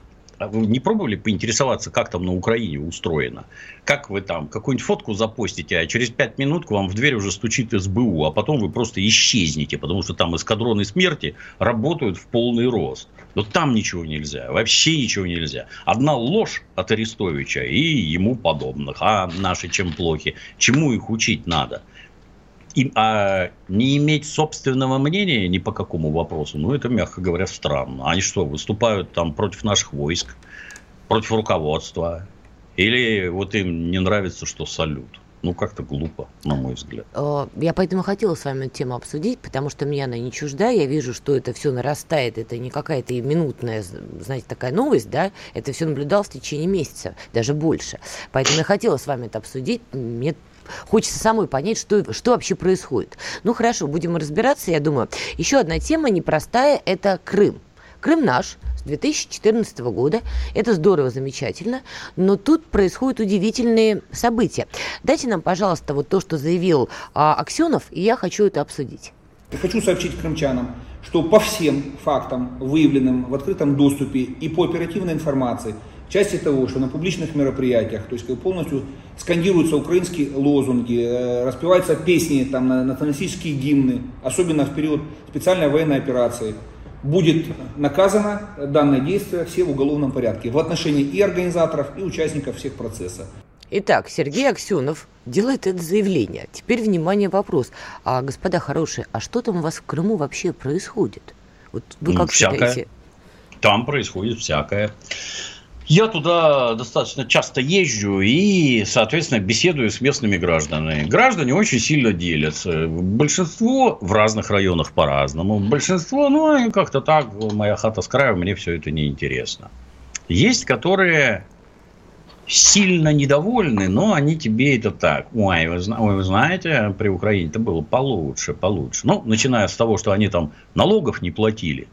А 0.41 0.47
вы 0.47 0.65
не 0.65 0.80
пробовали 0.80 1.15
поинтересоваться, 1.15 1.91
как 1.91 2.10
там 2.10 2.25
на 2.25 2.34
Украине 2.34 2.80
устроено? 2.80 3.45
Как 3.86 4.10
вы 4.10 4.21
там 4.21 4.47
какую-нибудь 4.47 4.84
фотку 4.84 5.13
запостите, 5.13 5.77
а 5.77 5.86
через 5.86 6.10
пять 6.10 6.39
минут 6.39 6.65
к 6.65 6.71
вам 6.71 6.88
в 6.88 6.95
дверь 6.95 7.13
уже 7.13 7.32
стучит 7.32 7.71
СБУ, 7.71 8.25
а 8.25 8.32
потом 8.32 8.60
вы 8.60 8.71
просто 8.71 9.08
исчезнете, 9.08 9.77
потому 9.77 10.01
что 10.01 10.15
там 10.15 10.36
эскадроны 10.36 10.84
смерти 10.84 11.36
работают 11.60 12.17
в 12.17 12.25
полный 12.25 12.67
рост. 12.67 13.08
Но 13.36 13.43
там 13.43 13.75
ничего 13.75 14.04
нельзя, 14.04 14.51
вообще 14.51 14.97
ничего 14.97 15.27
нельзя. 15.27 15.67
Одна 15.86 16.15
ложь 16.15 16.63
от 16.75 16.89
Арестовича 16.89 17.63
и 17.63 17.80
ему 17.80 18.36
подобных. 18.36 18.97
А 18.99 19.30
наши 19.38 19.69
чем 19.69 19.93
плохи? 19.93 20.34
Чему 20.58 20.91
их 20.91 21.12
учить 21.12 21.45
надо? 21.45 21.84
И, 22.75 22.91
а 22.95 23.51
не 23.67 23.97
иметь 23.97 24.25
собственного 24.25 24.97
мнения 24.97 25.47
ни 25.47 25.57
по 25.57 25.71
какому 25.71 26.12
вопросу, 26.12 26.57
ну, 26.57 26.73
это, 26.73 26.89
мягко 26.89 27.21
говоря, 27.21 27.47
странно. 27.47 28.10
Они 28.10 28.21
что, 28.21 28.45
выступают 28.45 29.12
там 29.12 29.34
против 29.34 29.63
наших 29.63 29.93
войск, 29.93 30.36
против 31.07 31.31
руководства? 31.31 32.27
Или 32.77 33.27
вот 33.27 33.53
им 33.55 33.91
не 33.91 33.99
нравится, 33.99 34.45
что 34.45 34.65
салют? 34.65 35.19
Ну, 35.43 35.55
как-то 35.55 35.81
глупо, 35.81 36.29
на 36.43 36.55
мой 36.55 36.75
взгляд. 36.75 37.05
Э, 37.15 37.47
я 37.55 37.73
поэтому 37.73 38.03
хотела 38.03 38.36
с 38.36 38.45
вами 38.45 38.65
эту 38.65 38.75
тему 38.75 38.95
обсудить, 38.95 39.39
потому 39.39 39.69
что 39.69 39.88
мне 39.88 40.05
она 40.05 40.17
не 40.17 40.31
чужда. 40.31 40.69
Я 40.69 40.86
вижу, 40.86 41.15
что 41.15 41.36
это 41.36 41.51
все 41.51 41.71
нарастает. 41.71 42.38
Это 42.38 42.60
не 42.60 42.69
какая-то 42.69 43.13
минутная, 43.15 43.84
знаете, 44.19 44.45
такая 44.47 44.71
новость, 44.71 45.10
да? 45.10 45.31
Это 45.55 45.71
все 45.71 45.88
наблюдалось 45.88 46.27
в 46.27 46.34
течение 46.34 46.67
месяца, 46.67 47.15
даже 47.34 47.55
больше. 47.55 47.99
Поэтому 48.31 48.60
я 48.60 48.63
хотела 48.63 48.97
с 48.97 49.07
вами 49.07 49.25
это 49.25 49.39
обсудить. 49.39 49.81
Мне 49.93 50.36
Хочется 50.88 51.19
самой 51.19 51.47
понять, 51.47 51.77
что, 51.77 52.13
что 52.13 52.31
вообще 52.31 52.55
происходит. 52.55 53.17
Ну 53.43 53.53
хорошо, 53.53 53.88
будем 53.88 54.17
разбираться, 54.17 54.71
я 54.71 54.79
думаю. 54.79 55.10
Еще 55.38 55.57
одна 55.57 55.79
тема 55.79 56.10
непростая– 56.10 56.81
это 56.86 57.19
Крым. 57.23 57.60
Крым 57.99 58.25
наш, 58.25 58.57
с 58.77 58.81
2014 58.84 59.79
года. 59.79 60.21
Это 60.55 60.73
здорово, 60.73 61.10
замечательно. 61.10 61.81
Но 62.15 62.36
тут 62.36 62.65
происходят 62.65 63.19
удивительные 63.19 64.01
события. 64.12 64.67
Дайте 65.03 65.27
нам, 65.27 65.41
пожалуйста, 65.41 65.93
вот 65.93 66.07
то, 66.07 66.19
что 66.19 66.38
заявил 66.38 66.89
а, 67.13 67.36
Аксенов, 67.36 67.84
и 67.91 68.01
я 68.01 68.15
хочу 68.15 68.45
это 68.45 68.62
обсудить. 68.62 69.13
Хочу 69.62 69.81
сообщить 69.81 70.19
крымчанам, 70.19 70.75
что 71.03 71.23
по 71.23 71.39
всем 71.39 71.97
фактам, 72.03 72.57
выявленным 72.60 73.25
в 73.25 73.36
открытом 73.36 73.75
доступе 73.75 74.21
и 74.21 74.49
по 74.49 74.65
оперативной 74.65 75.13
информации– 75.13 75.75
части 76.12 76.38
того, 76.38 76.67
что 76.67 76.80
на 76.80 76.88
публичных 76.88 77.36
мероприятиях, 77.36 78.04
то 78.04 78.15
есть 78.15 78.28
полностью 78.41 78.84
скандируются 79.17 79.78
украинские 79.78 80.32
лозунги, 80.36 81.02
э, 81.02 81.45
распеваются 81.45 81.95
песни, 81.95 82.43
там, 82.43 82.67
националистические 82.67 83.56
гимны, 83.56 84.02
особенно 84.24 84.65
в 84.65 84.76
период 84.76 85.02
специальной 85.30 85.69
военной 85.69 85.97
операции, 85.97 86.56
будет 87.04 87.45
наказано 87.78 88.50
данное 88.58 89.00
действие 89.00 89.45
все 89.45 89.63
в 89.63 89.71
уголовном 89.71 90.12
порядке 90.12 90.50
в 90.50 90.58
отношении 90.58 91.04
и 91.04 91.21
организаторов, 91.21 91.97
и 91.97 92.04
участников 92.04 92.58
всех 92.58 92.74
процессов. 92.74 93.28
Итак, 93.71 94.10
Сергей 94.10 94.50
Аксенов 94.50 95.08
делает 95.26 95.65
это 95.65 95.82
заявление. 95.82 96.47
Теперь, 96.52 96.82
внимание, 96.82 97.30
вопрос. 97.30 97.71
А, 98.04 98.21
господа 98.21 98.60
хорошие, 98.60 99.08
а 99.13 99.21
что 99.21 99.41
там 99.41 99.58
у 99.58 99.62
вас 99.62 99.78
в 99.78 99.84
Крыму 99.84 100.17
вообще 100.17 100.52
происходит? 100.52 101.24
Вот 101.71 101.84
вы 102.02 102.13
как 102.15 102.32
всякое. 102.32 102.58
считаете? 102.58 102.88
Там 103.62 103.86
происходит 103.86 104.39
всякое. 104.39 104.91
Я 105.91 106.08
туда 106.08 106.75
достаточно 106.75 107.25
часто 107.25 107.60
езжу 107.60 108.21
и, 108.21 108.86
соответственно, 108.86 109.39
беседую 109.39 109.91
с 109.91 109.99
местными 109.99 110.38
гражданами. 110.38 111.04
Граждане 111.04 111.54
очень 111.54 111.80
сильно 111.80 112.13
делятся. 112.13 112.88
Большинство 112.88 113.97
в 113.99 114.13
разных 114.13 114.49
районах 114.51 114.93
по-разному. 114.93 115.60
Большинство, 115.60 116.30
ну, 116.30 116.71
как-то 116.71 117.01
так, 117.01 117.27
моя 117.51 117.75
хата 117.75 118.01
с 118.01 118.08
краю, 118.08 118.38
мне 118.38 118.56
все 118.56 118.77
это 118.77 118.89
неинтересно. 118.89 119.69
Есть, 120.30 120.63
которые 120.63 121.45
сильно 122.47 123.12
недовольны, 123.12 123.89
но 123.89 124.13
они 124.13 124.38
тебе 124.38 124.77
это 124.77 124.91
так. 124.91 125.27
Ой, 125.36 125.67
вы, 125.67 125.75
ой, 125.75 126.15
вы 126.15 126.23
знаете, 126.23 126.95
при 126.97 127.10
Украине 127.10 127.49
это 127.49 127.60
было 127.60 127.82
получше, 127.82 128.54
получше. 128.54 129.01
Ну, 129.04 129.23
начиная 129.25 129.67
с 129.67 129.75
того, 129.75 129.97
что 129.97 130.13
они 130.13 130.30
там 130.30 130.54
налогов 130.73 131.21
не 131.21 131.32
платили. 131.32 131.89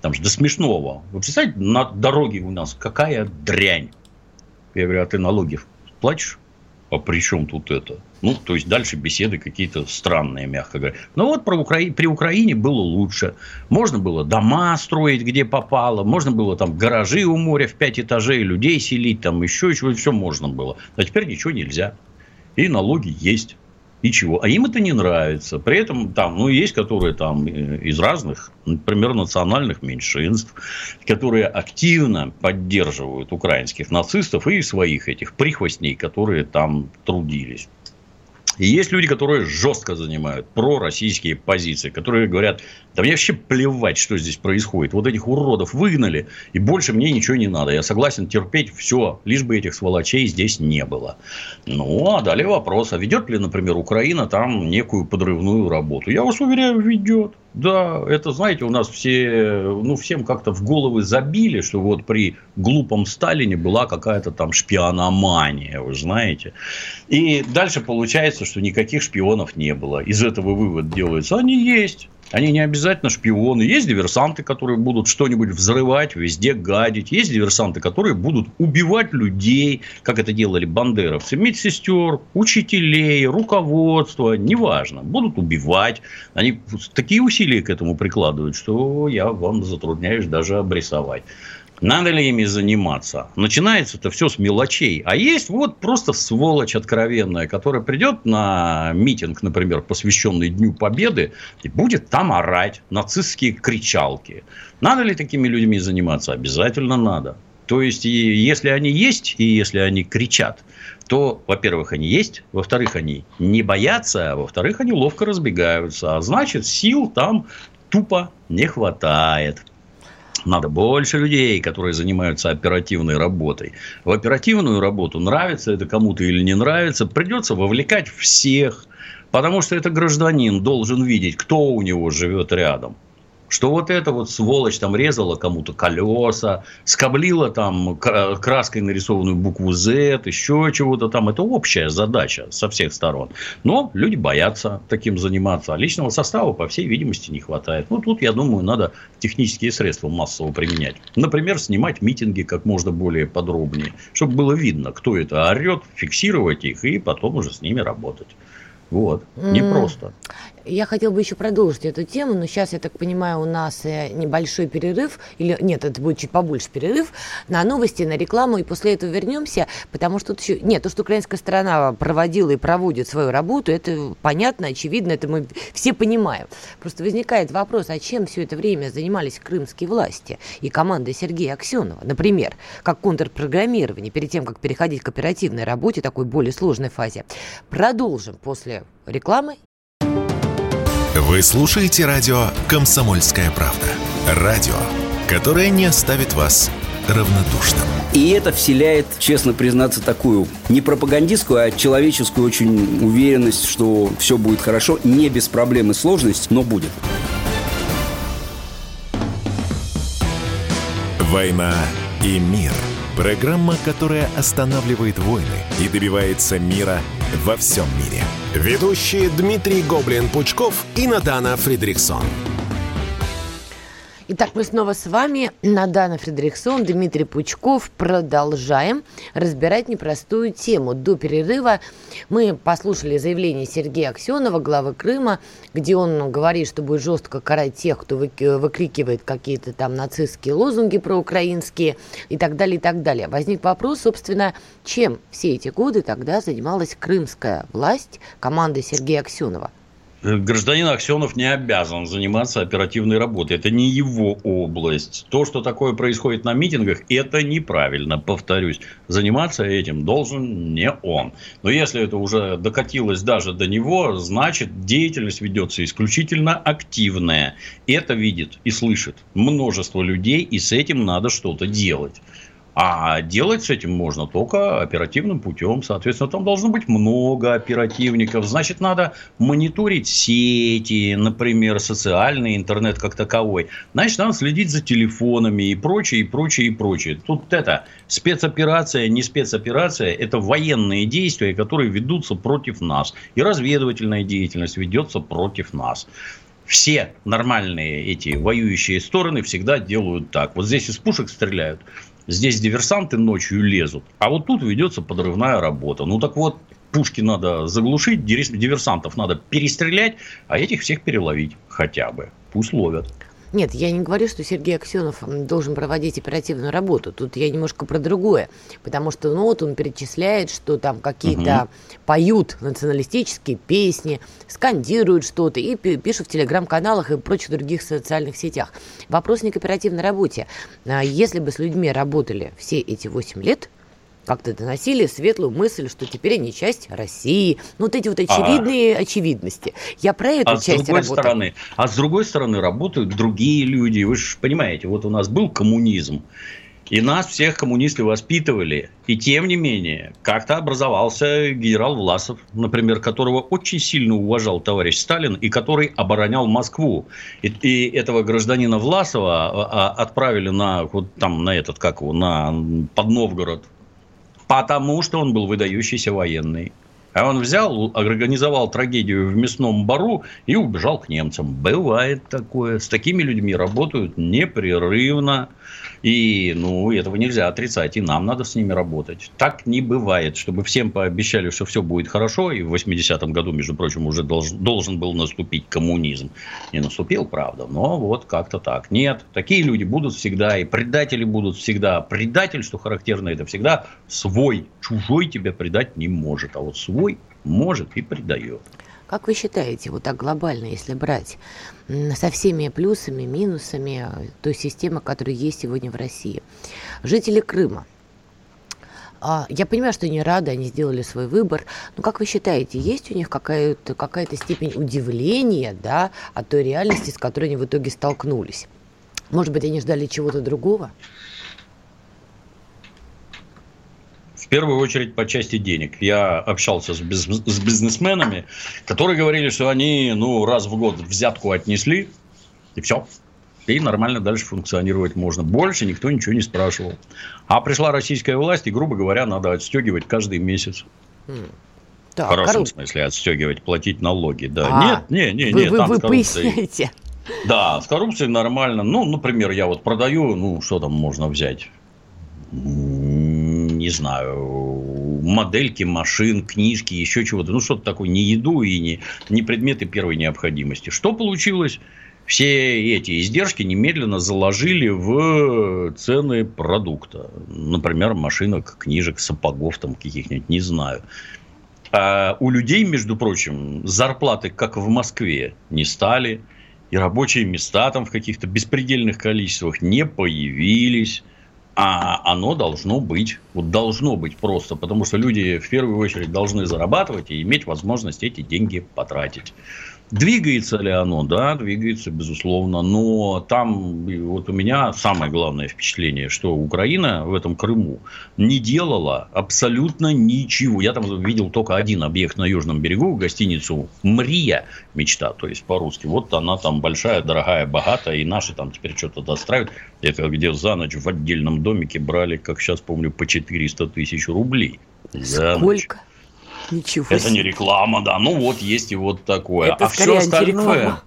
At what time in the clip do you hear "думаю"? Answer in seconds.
148.32-148.64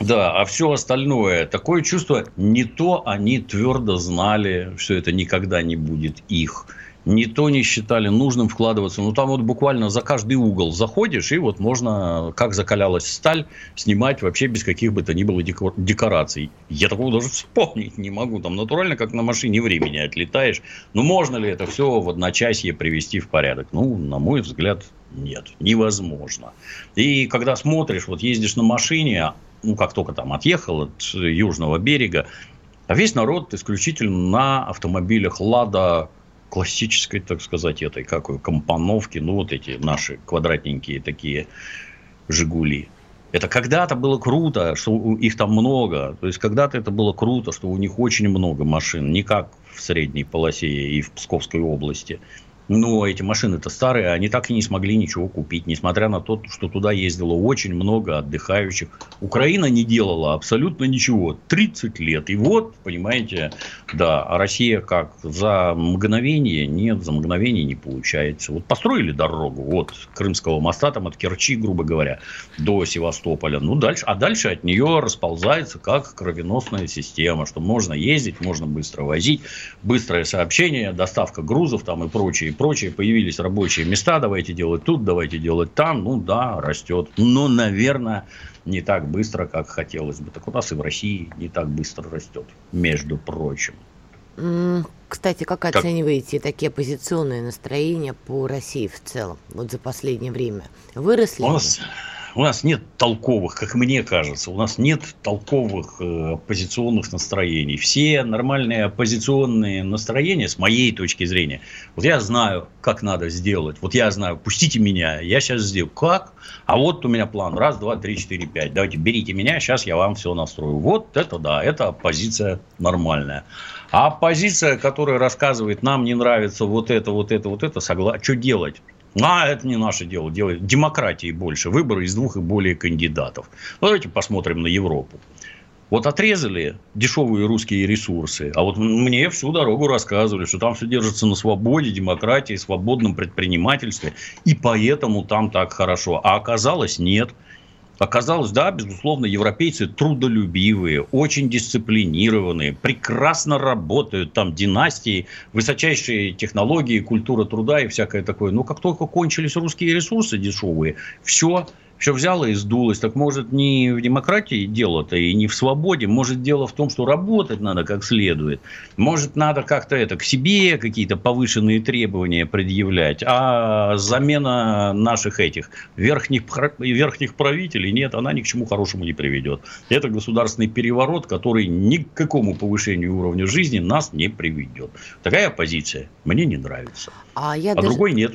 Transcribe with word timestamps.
Да, 0.00 0.40
а 0.40 0.44
все 0.46 0.72
остальное, 0.72 1.46
такое 1.46 1.82
чувство, 1.82 2.24
не 2.36 2.64
то 2.64 3.06
они 3.06 3.38
твердо 3.38 3.98
знали, 3.98 4.72
что 4.76 4.94
это 4.94 5.12
никогда 5.12 5.62
не 5.62 5.76
будет 5.76 6.24
их 6.28 6.66
не 7.04 7.26
то 7.26 7.50
не 7.50 7.62
считали 7.62 8.08
нужным 8.08 8.48
вкладываться. 8.48 9.02
Ну, 9.02 9.12
там 9.12 9.28
вот 9.28 9.40
буквально 9.40 9.90
за 9.90 10.02
каждый 10.02 10.34
угол 10.34 10.72
заходишь, 10.72 11.32
и 11.32 11.38
вот 11.38 11.58
можно, 11.58 12.32
как 12.36 12.54
закалялась 12.54 13.06
сталь, 13.06 13.46
снимать 13.74 14.22
вообще 14.22 14.46
без 14.46 14.64
каких 14.64 14.92
бы 14.92 15.02
то 15.02 15.14
ни 15.14 15.24
было 15.24 15.42
декораций. 15.42 16.50
Я 16.68 16.88
такого 16.88 17.12
даже 17.12 17.28
вспомнить 17.28 17.98
не 17.98 18.10
могу. 18.10 18.40
Там 18.40 18.56
натурально, 18.56 18.96
как 18.96 19.12
на 19.12 19.22
машине 19.22 19.60
времени 19.60 19.98
отлетаешь. 19.98 20.62
Ну, 20.94 21.02
можно 21.02 21.36
ли 21.36 21.48
это 21.48 21.66
все 21.66 22.00
в 22.00 22.08
одночасье 22.08 22.72
привести 22.72 23.20
в 23.20 23.28
порядок? 23.28 23.68
Ну, 23.72 23.96
на 23.96 24.18
мой 24.18 24.40
взгляд, 24.40 24.84
нет, 25.12 25.52
невозможно. 25.60 26.52
И 26.94 27.26
когда 27.26 27.56
смотришь, 27.56 28.06
вот 28.06 28.22
ездишь 28.22 28.56
на 28.56 28.62
машине, 28.62 29.32
ну, 29.62 29.76
как 29.76 29.92
только 29.92 30.12
там 30.12 30.32
отъехал 30.32 30.82
от 30.82 31.02
южного 31.14 31.78
берега, 31.78 32.26
а 32.86 32.94
весь 32.94 33.14
народ 33.14 33.54
исключительно 33.54 34.18
на 34.18 34.66
автомобилях 34.66 35.40
«Лада», 35.40 36.10
классической, 36.52 37.20
так 37.20 37.40
сказать, 37.40 37.82
этой 37.82 38.04
какой 38.04 38.38
компоновки, 38.38 39.16
ну 39.16 39.36
вот 39.36 39.52
эти 39.54 39.78
наши 39.80 40.18
квадратненькие 40.26 41.00
такие 41.00 41.46
Жигули. 42.28 42.90
Это 43.32 43.48
когда-то 43.48 43.94
было 43.94 44.18
круто, 44.18 44.76
что 44.76 45.16
их 45.16 45.34
там 45.38 45.52
много. 45.52 46.14
То 46.20 46.26
есть 46.26 46.38
когда-то 46.38 46.76
это 46.76 46.90
было 46.90 47.14
круто, 47.14 47.52
что 47.52 47.68
у 47.68 47.78
них 47.78 47.98
очень 47.98 48.28
много 48.28 48.64
машин. 48.64 49.12
Не 49.12 49.22
как 49.22 49.48
в 49.72 49.80
средней 49.80 50.24
полосе 50.24 50.66
и 50.66 51.00
в 51.00 51.12
Псковской 51.12 51.60
области. 51.60 52.20
Но 52.68 53.06
эти 53.06 53.22
машины-то 53.22 53.70
старые, 53.70 54.12
они 54.12 54.28
так 54.28 54.50
и 54.50 54.54
не 54.54 54.62
смогли 54.62 54.96
ничего 54.96 55.28
купить, 55.28 55.66
несмотря 55.66 56.08
на 56.08 56.20
то, 56.20 56.40
что 56.48 56.68
туда 56.68 56.92
ездило 56.92 57.32
очень 57.32 57.74
много 57.74 58.18
отдыхающих. 58.18 58.88
Украина 59.20 59.66
не 59.66 59.84
делала 59.84 60.34
абсолютно 60.34 60.84
ничего. 60.84 61.36
30 61.48 61.98
лет. 61.98 62.30
И 62.30 62.36
вот, 62.36 62.76
понимаете, 62.76 63.52
да, 63.92 64.22
а 64.22 64.38
Россия 64.38 64.80
как? 64.80 65.12
За 65.22 65.74
мгновение? 65.76 66.66
Нет, 66.66 67.02
за 67.02 67.12
мгновение 67.12 67.64
не 67.64 67.74
получается. 67.74 68.52
Вот 68.52 68.64
построили 68.64 69.12
дорогу 69.12 69.76
от 69.76 69.92
Крымского 70.14 70.60
моста, 70.60 70.92
там 70.92 71.06
от 71.06 71.16
Керчи, 71.16 71.56
грубо 71.56 71.84
говоря, 71.84 72.20
до 72.58 72.84
Севастополя. 72.84 73.60
Ну, 73.60 73.74
дальше, 73.74 74.04
а 74.06 74.14
дальше 74.14 74.48
от 74.48 74.64
нее 74.64 75.00
расползается 75.00 75.78
как 75.78 76.14
кровеносная 76.14 76.86
система, 76.86 77.46
что 77.46 77.60
можно 77.60 77.92
ездить, 77.92 78.40
можно 78.40 78.66
быстро 78.66 79.02
возить, 79.02 79.42
быстрое 79.82 80.24
сообщение, 80.24 80.92
доставка 80.92 81.42
грузов 81.42 81.82
там 81.82 82.04
и 82.04 82.08
прочее 82.08 82.51
и 82.52 82.54
прочее, 82.54 82.90
появились 82.90 83.38
рабочие 83.38 83.86
места, 83.86 84.18
давайте 84.20 84.52
делать 84.52 84.84
тут, 84.84 85.04
давайте 85.04 85.38
делать 85.38 85.74
там, 85.74 86.04
ну 86.04 86.16
да, 86.16 86.60
растет. 86.60 87.10
Но, 87.16 87.48
наверное, 87.48 88.26
не 88.64 88.82
так 88.82 89.08
быстро, 89.08 89.46
как 89.46 89.68
хотелось 89.68 90.20
бы. 90.20 90.30
Так 90.30 90.46
у 90.46 90.50
нас 90.50 90.70
и 90.72 90.74
в 90.74 90.80
России 90.80 91.30
не 91.36 91.48
так 91.48 91.68
быстро 91.68 92.08
растет, 92.10 92.44
между 92.70 93.16
прочим. 93.16 93.74
Кстати, 95.08 95.44
как, 95.44 95.60
как 95.60 95.76
оцениваете 95.76 96.40
такие 96.40 96.68
оппозиционные 96.68 97.42
настроения 97.42 98.14
по 98.14 98.46
России 98.46 98.86
в 98.86 99.00
целом, 99.02 99.38
вот 99.50 99.70
за 99.70 99.78
последнее 99.78 100.32
время? 100.32 100.64
Выросли? 100.94 101.42
У 101.42 101.50
нас, 101.50 101.80
у 102.34 102.42
нас 102.42 102.64
нет 102.64 102.82
толковых, 102.96 103.54
как 103.54 103.74
мне 103.74 104.02
кажется, 104.02 104.50
у 104.50 104.56
нас 104.56 104.78
нет 104.78 105.02
толковых 105.22 106.00
э, 106.00 106.32
оппозиционных 106.34 107.12
настроений. 107.12 107.76
Все 107.76 108.22
нормальные 108.24 108.84
оппозиционные 108.84 109.82
настроения, 109.84 110.48
с 110.48 110.58
моей 110.58 110.92
точки 110.92 111.24
зрения, 111.24 111.60
вот 111.96 112.04
я 112.04 112.20
знаю, 112.20 112.68
как 112.80 113.02
надо 113.02 113.28
сделать. 113.28 113.76
Вот 113.80 113.94
я 113.94 114.10
знаю, 114.10 114.36
пустите 114.36 114.78
меня, 114.78 115.20
я 115.20 115.40
сейчас 115.40 115.62
сделаю. 115.62 115.90
Как? 115.90 116.32
А 116.66 116.76
вот 116.76 117.04
у 117.04 117.08
меня 117.08 117.26
план. 117.26 117.56
Раз, 117.56 117.78
два, 117.78 117.96
три, 117.96 118.16
четыре, 118.16 118.46
пять. 118.46 118.72
Давайте 118.72 118.96
берите 118.96 119.32
меня, 119.32 119.60
сейчас 119.60 119.86
я 119.86 119.96
вам 119.96 120.14
все 120.14 120.34
настрою. 120.34 120.78
Вот 120.78 121.16
это 121.16 121.38
да, 121.38 121.62
это 121.62 121.88
оппозиция 121.88 122.60
нормальная. 122.78 123.44
А 123.90 124.06
оппозиция, 124.06 124.78
которая 124.78 125.18
рассказывает, 125.18 125.82
нам 125.82 126.04
не 126.04 126.14
нравится 126.14 126.64
вот 126.64 126.90
это, 126.90 127.10
вот 127.10 127.30
это, 127.30 127.48
вот 127.48 127.62
это, 127.62 127.80
согла... 127.80 128.18
что 128.20 128.34
делать? 128.34 128.80
А 129.20 129.46
это 129.46 129.66
не 129.66 129.76
наше 129.76 130.06
дело. 130.06 130.30
Делать 130.30 130.66
демократии 130.66 131.32
больше. 131.32 131.70
Выборы 131.70 132.04
из 132.04 132.14
двух 132.14 132.36
и 132.36 132.40
более 132.40 132.74
кандидатов. 132.74 133.50
Ну, 133.80 133.88
давайте 133.88 134.08
посмотрим 134.08 134.62
на 134.62 134.68
Европу. 134.68 135.18
Вот 135.92 136.06
отрезали 136.06 136.78
дешевые 136.94 137.46
русские 137.46 137.86
ресурсы, 137.86 138.50
а 138.54 138.62
вот 138.62 138.78
мне 138.78 139.28
всю 139.28 139.52
дорогу 139.52 139.88
рассказывали, 139.88 140.46
что 140.46 140.58
там 140.58 140.74
все 140.74 140.86
держится 140.86 141.26
на 141.26 141.34
свободе, 141.34 141.90
демократии, 141.90 142.54
свободном 142.54 143.14
предпринимательстве, 143.14 144.14
и 144.46 144.54
поэтому 144.54 145.22
там 145.22 145.50
так 145.50 145.74
хорошо. 145.74 146.18
А 146.24 146.36
оказалось 146.36 146.98
нет. 146.98 147.34
Оказалось, 148.02 148.50
да, 148.50 148.72
безусловно, 148.72 149.26
европейцы 149.26 149.86
трудолюбивые, 149.86 151.02
очень 151.12 151.48
дисциплинированные, 151.48 152.72
прекрасно 152.72 153.60
работают, 153.60 154.32
там 154.32 154.56
династии, 154.56 155.26
высочайшие 155.52 156.32
технологии, 156.32 156.98
культура 156.98 157.44
труда 157.44 157.78
и 157.78 157.86
всякое 157.86 158.24
такое. 158.24 158.50
Но 158.50 158.64
как 158.64 158.80
только 158.80 159.06
кончились 159.06 159.54
русские 159.54 159.94
ресурсы 159.94 160.36
дешевые, 160.36 160.96
все, 161.22 161.68
все 162.02 162.12
взяло 162.12 162.46
и 162.46 162.54
сдулось. 162.54 162.98
Так 162.98 163.14
может 163.14 163.52
не 163.52 163.92
в 163.92 164.00
демократии 164.00 164.66
дело-то 164.66 165.14
и 165.14 165.32
не 165.34 165.46
в 165.46 165.54
свободе. 165.54 166.08
Может 166.08 166.42
дело 166.42 166.66
в 166.66 166.72
том, 166.72 166.90
что 166.90 167.06
работать 167.06 167.60
надо 167.60 167.84
как 167.84 168.02
следует. 168.02 168.60
Может 168.96 169.36
надо 169.36 169.62
как-то 169.62 169.94
это 169.94 170.16
к 170.16 170.24
себе 170.24 170.78
какие-то 170.78 171.16
повышенные 171.16 171.80
требования 171.80 172.44
предъявлять. 172.44 173.22
А 173.24 173.96
замена 173.98 174.92
наших 174.92 175.38
этих 175.38 175.70
верхних, 175.94 176.42
верхних 176.80 177.36
правителей 177.36 177.92
нет, 177.92 178.16
она 178.16 178.32
ни 178.32 178.40
к 178.40 178.46
чему 178.46 178.66
хорошему 178.66 179.04
не 179.04 179.12
приведет. 179.12 179.60
Это 179.88 180.08
государственный 180.08 180.66
переворот, 180.66 181.28
который 181.28 181.68
ни 181.68 181.98
к 181.98 182.14
какому 182.14 182.56
повышению 182.56 183.16
уровня 183.16 183.46
жизни 183.46 183.78
нас 183.78 184.12
не 184.12 184.26
приведет. 184.26 184.90
Такая 185.22 185.50
позиция 185.50 186.08
мне 186.24 186.46
не 186.46 186.56
нравится. 186.56 187.12
А, 187.36 187.56
я 187.56 187.72
а 187.72 187.74
даже... 187.76 187.90
другой 187.90 188.12
нет. 188.12 188.32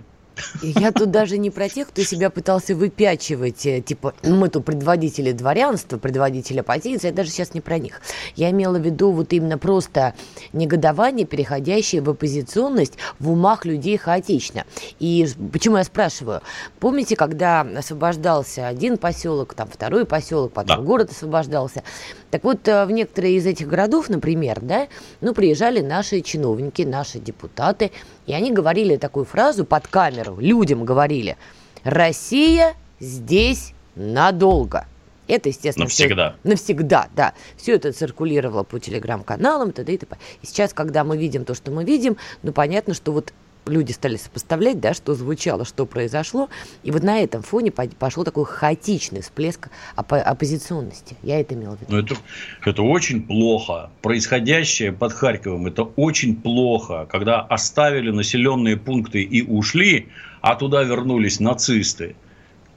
Я 0.61 0.91
тут 0.91 1.11
даже 1.11 1.37
не 1.37 1.49
про 1.49 1.69
тех, 1.69 1.87
кто 1.89 2.03
себя 2.03 2.29
пытался 2.29 2.75
выпячивать, 2.75 3.65
э, 3.65 3.81
типа, 3.81 4.13
мы 4.23 4.49
тут 4.49 4.65
предводители 4.65 5.31
дворянства, 5.31 5.97
предводители 5.97 6.59
оппозиции, 6.59 7.07
я 7.07 7.13
даже 7.13 7.29
сейчас 7.29 7.53
не 7.53 7.61
про 7.61 7.77
них. 7.77 8.01
Я 8.35 8.51
имела 8.51 8.77
в 8.77 8.81
виду 8.81 9.11
вот 9.11 9.33
именно 9.33 9.57
просто 9.57 10.13
негодование, 10.53 11.25
переходящее 11.25 12.01
в 12.01 12.09
оппозиционность 12.09 12.93
в 13.19 13.29
умах 13.31 13.65
людей 13.65 13.97
хаотично. 13.97 14.65
И 14.99 15.27
почему 15.51 15.77
я 15.77 15.83
спрашиваю? 15.83 16.41
Помните, 16.79 17.15
когда 17.15 17.61
освобождался 17.61 18.67
один 18.67 18.97
поселок, 18.97 19.53
там 19.53 19.67
второй 19.67 20.05
поселок, 20.05 20.53
потом 20.53 20.77
да. 20.77 20.83
город 20.83 21.11
освобождался, 21.11 21.83
так 22.31 22.43
вот, 22.43 22.67
э, 22.67 22.85
в 22.85 22.91
некоторые 22.91 23.35
из 23.35 23.45
этих 23.45 23.67
городов, 23.67 24.09
например, 24.09 24.59
да, 24.61 24.87
ну, 25.21 25.33
приезжали 25.33 25.81
наши 25.81 26.21
чиновники, 26.21 26.81
наши 26.81 27.19
депутаты, 27.19 27.91
и 28.25 28.33
они 28.33 28.51
говорили 28.51 28.97
такую 28.97 29.25
фразу 29.25 29.65
под 29.65 29.87
камеру, 29.87 30.37
людям 30.39 30.83
говорили, 30.83 31.37
Россия 31.83 32.73
здесь 32.99 33.73
надолго. 33.95 34.85
Это, 35.27 35.49
естественно, 35.49 35.85
навсегда. 35.85 36.35
Все, 36.39 36.49
навсегда, 36.49 37.09
да. 37.15 37.33
Все 37.57 37.75
это 37.75 37.91
циркулировало 37.91 38.63
по 38.63 38.79
телеграм-каналам, 38.79 39.73
т.д. 39.73 39.93
и 39.93 39.97
т.п. 39.97 40.17
И 40.41 40.45
сейчас, 40.45 40.73
когда 40.73 41.03
мы 41.03 41.17
видим 41.17 41.43
то, 41.43 41.53
что 41.53 41.69
мы 41.71 41.83
видим, 41.83 42.17
ну, 42.43 42.53
понятно, 42.53 42.93
что 42.93 43.11
вот 43.11 43.33
люди 43.67 43.91
стали 43.91 44.17
сопоставлять, 44.17 44.79
да, 44.79 44.93
что 44.93 45.13
звучало, 45.13 45.65
что 45.65 45.85
произошло. 45.85 46.49
И 46.83 46.91
вот 46.91 47.03
на 47.03 47.19
этом 47.19 47.41
фоне 47.41 47.71
пошел 47.71 48.23
такой 48.23 48.45
хаотичный 48.45 49.21
всплеск 49.21 49.69
оп- 49.95 50.13
оппозиционности. 50.13 51.15
Я 51.23 51.39
это 51.39 51.55
имел 51.55 51.75
в 51.75 51.81
виду. 51.81 51.91
Ну, 51.91 51.99
это, 51.99 52.15
это 52.65 52.81
очень 52.81 53.21
плохо. 53.23 53.89
Происходящее 54.01 54.91
под 54.91 55.13
Харьковом, 55.13 55.67
это 55.67 55.83
очень 55.83 56.35
плохо. 56.35 57.07
Когда 57.09 57.41
оставили 57.41 58.11
населенные 58.11 58.77
пункты 58.77 59.21
и 59.21 59.41
ушли, 59.41 60.09
а 60.41 60.55
туда 60.55 60.83
вернулись 60.83 61.39
нацисты. 61.39 62.15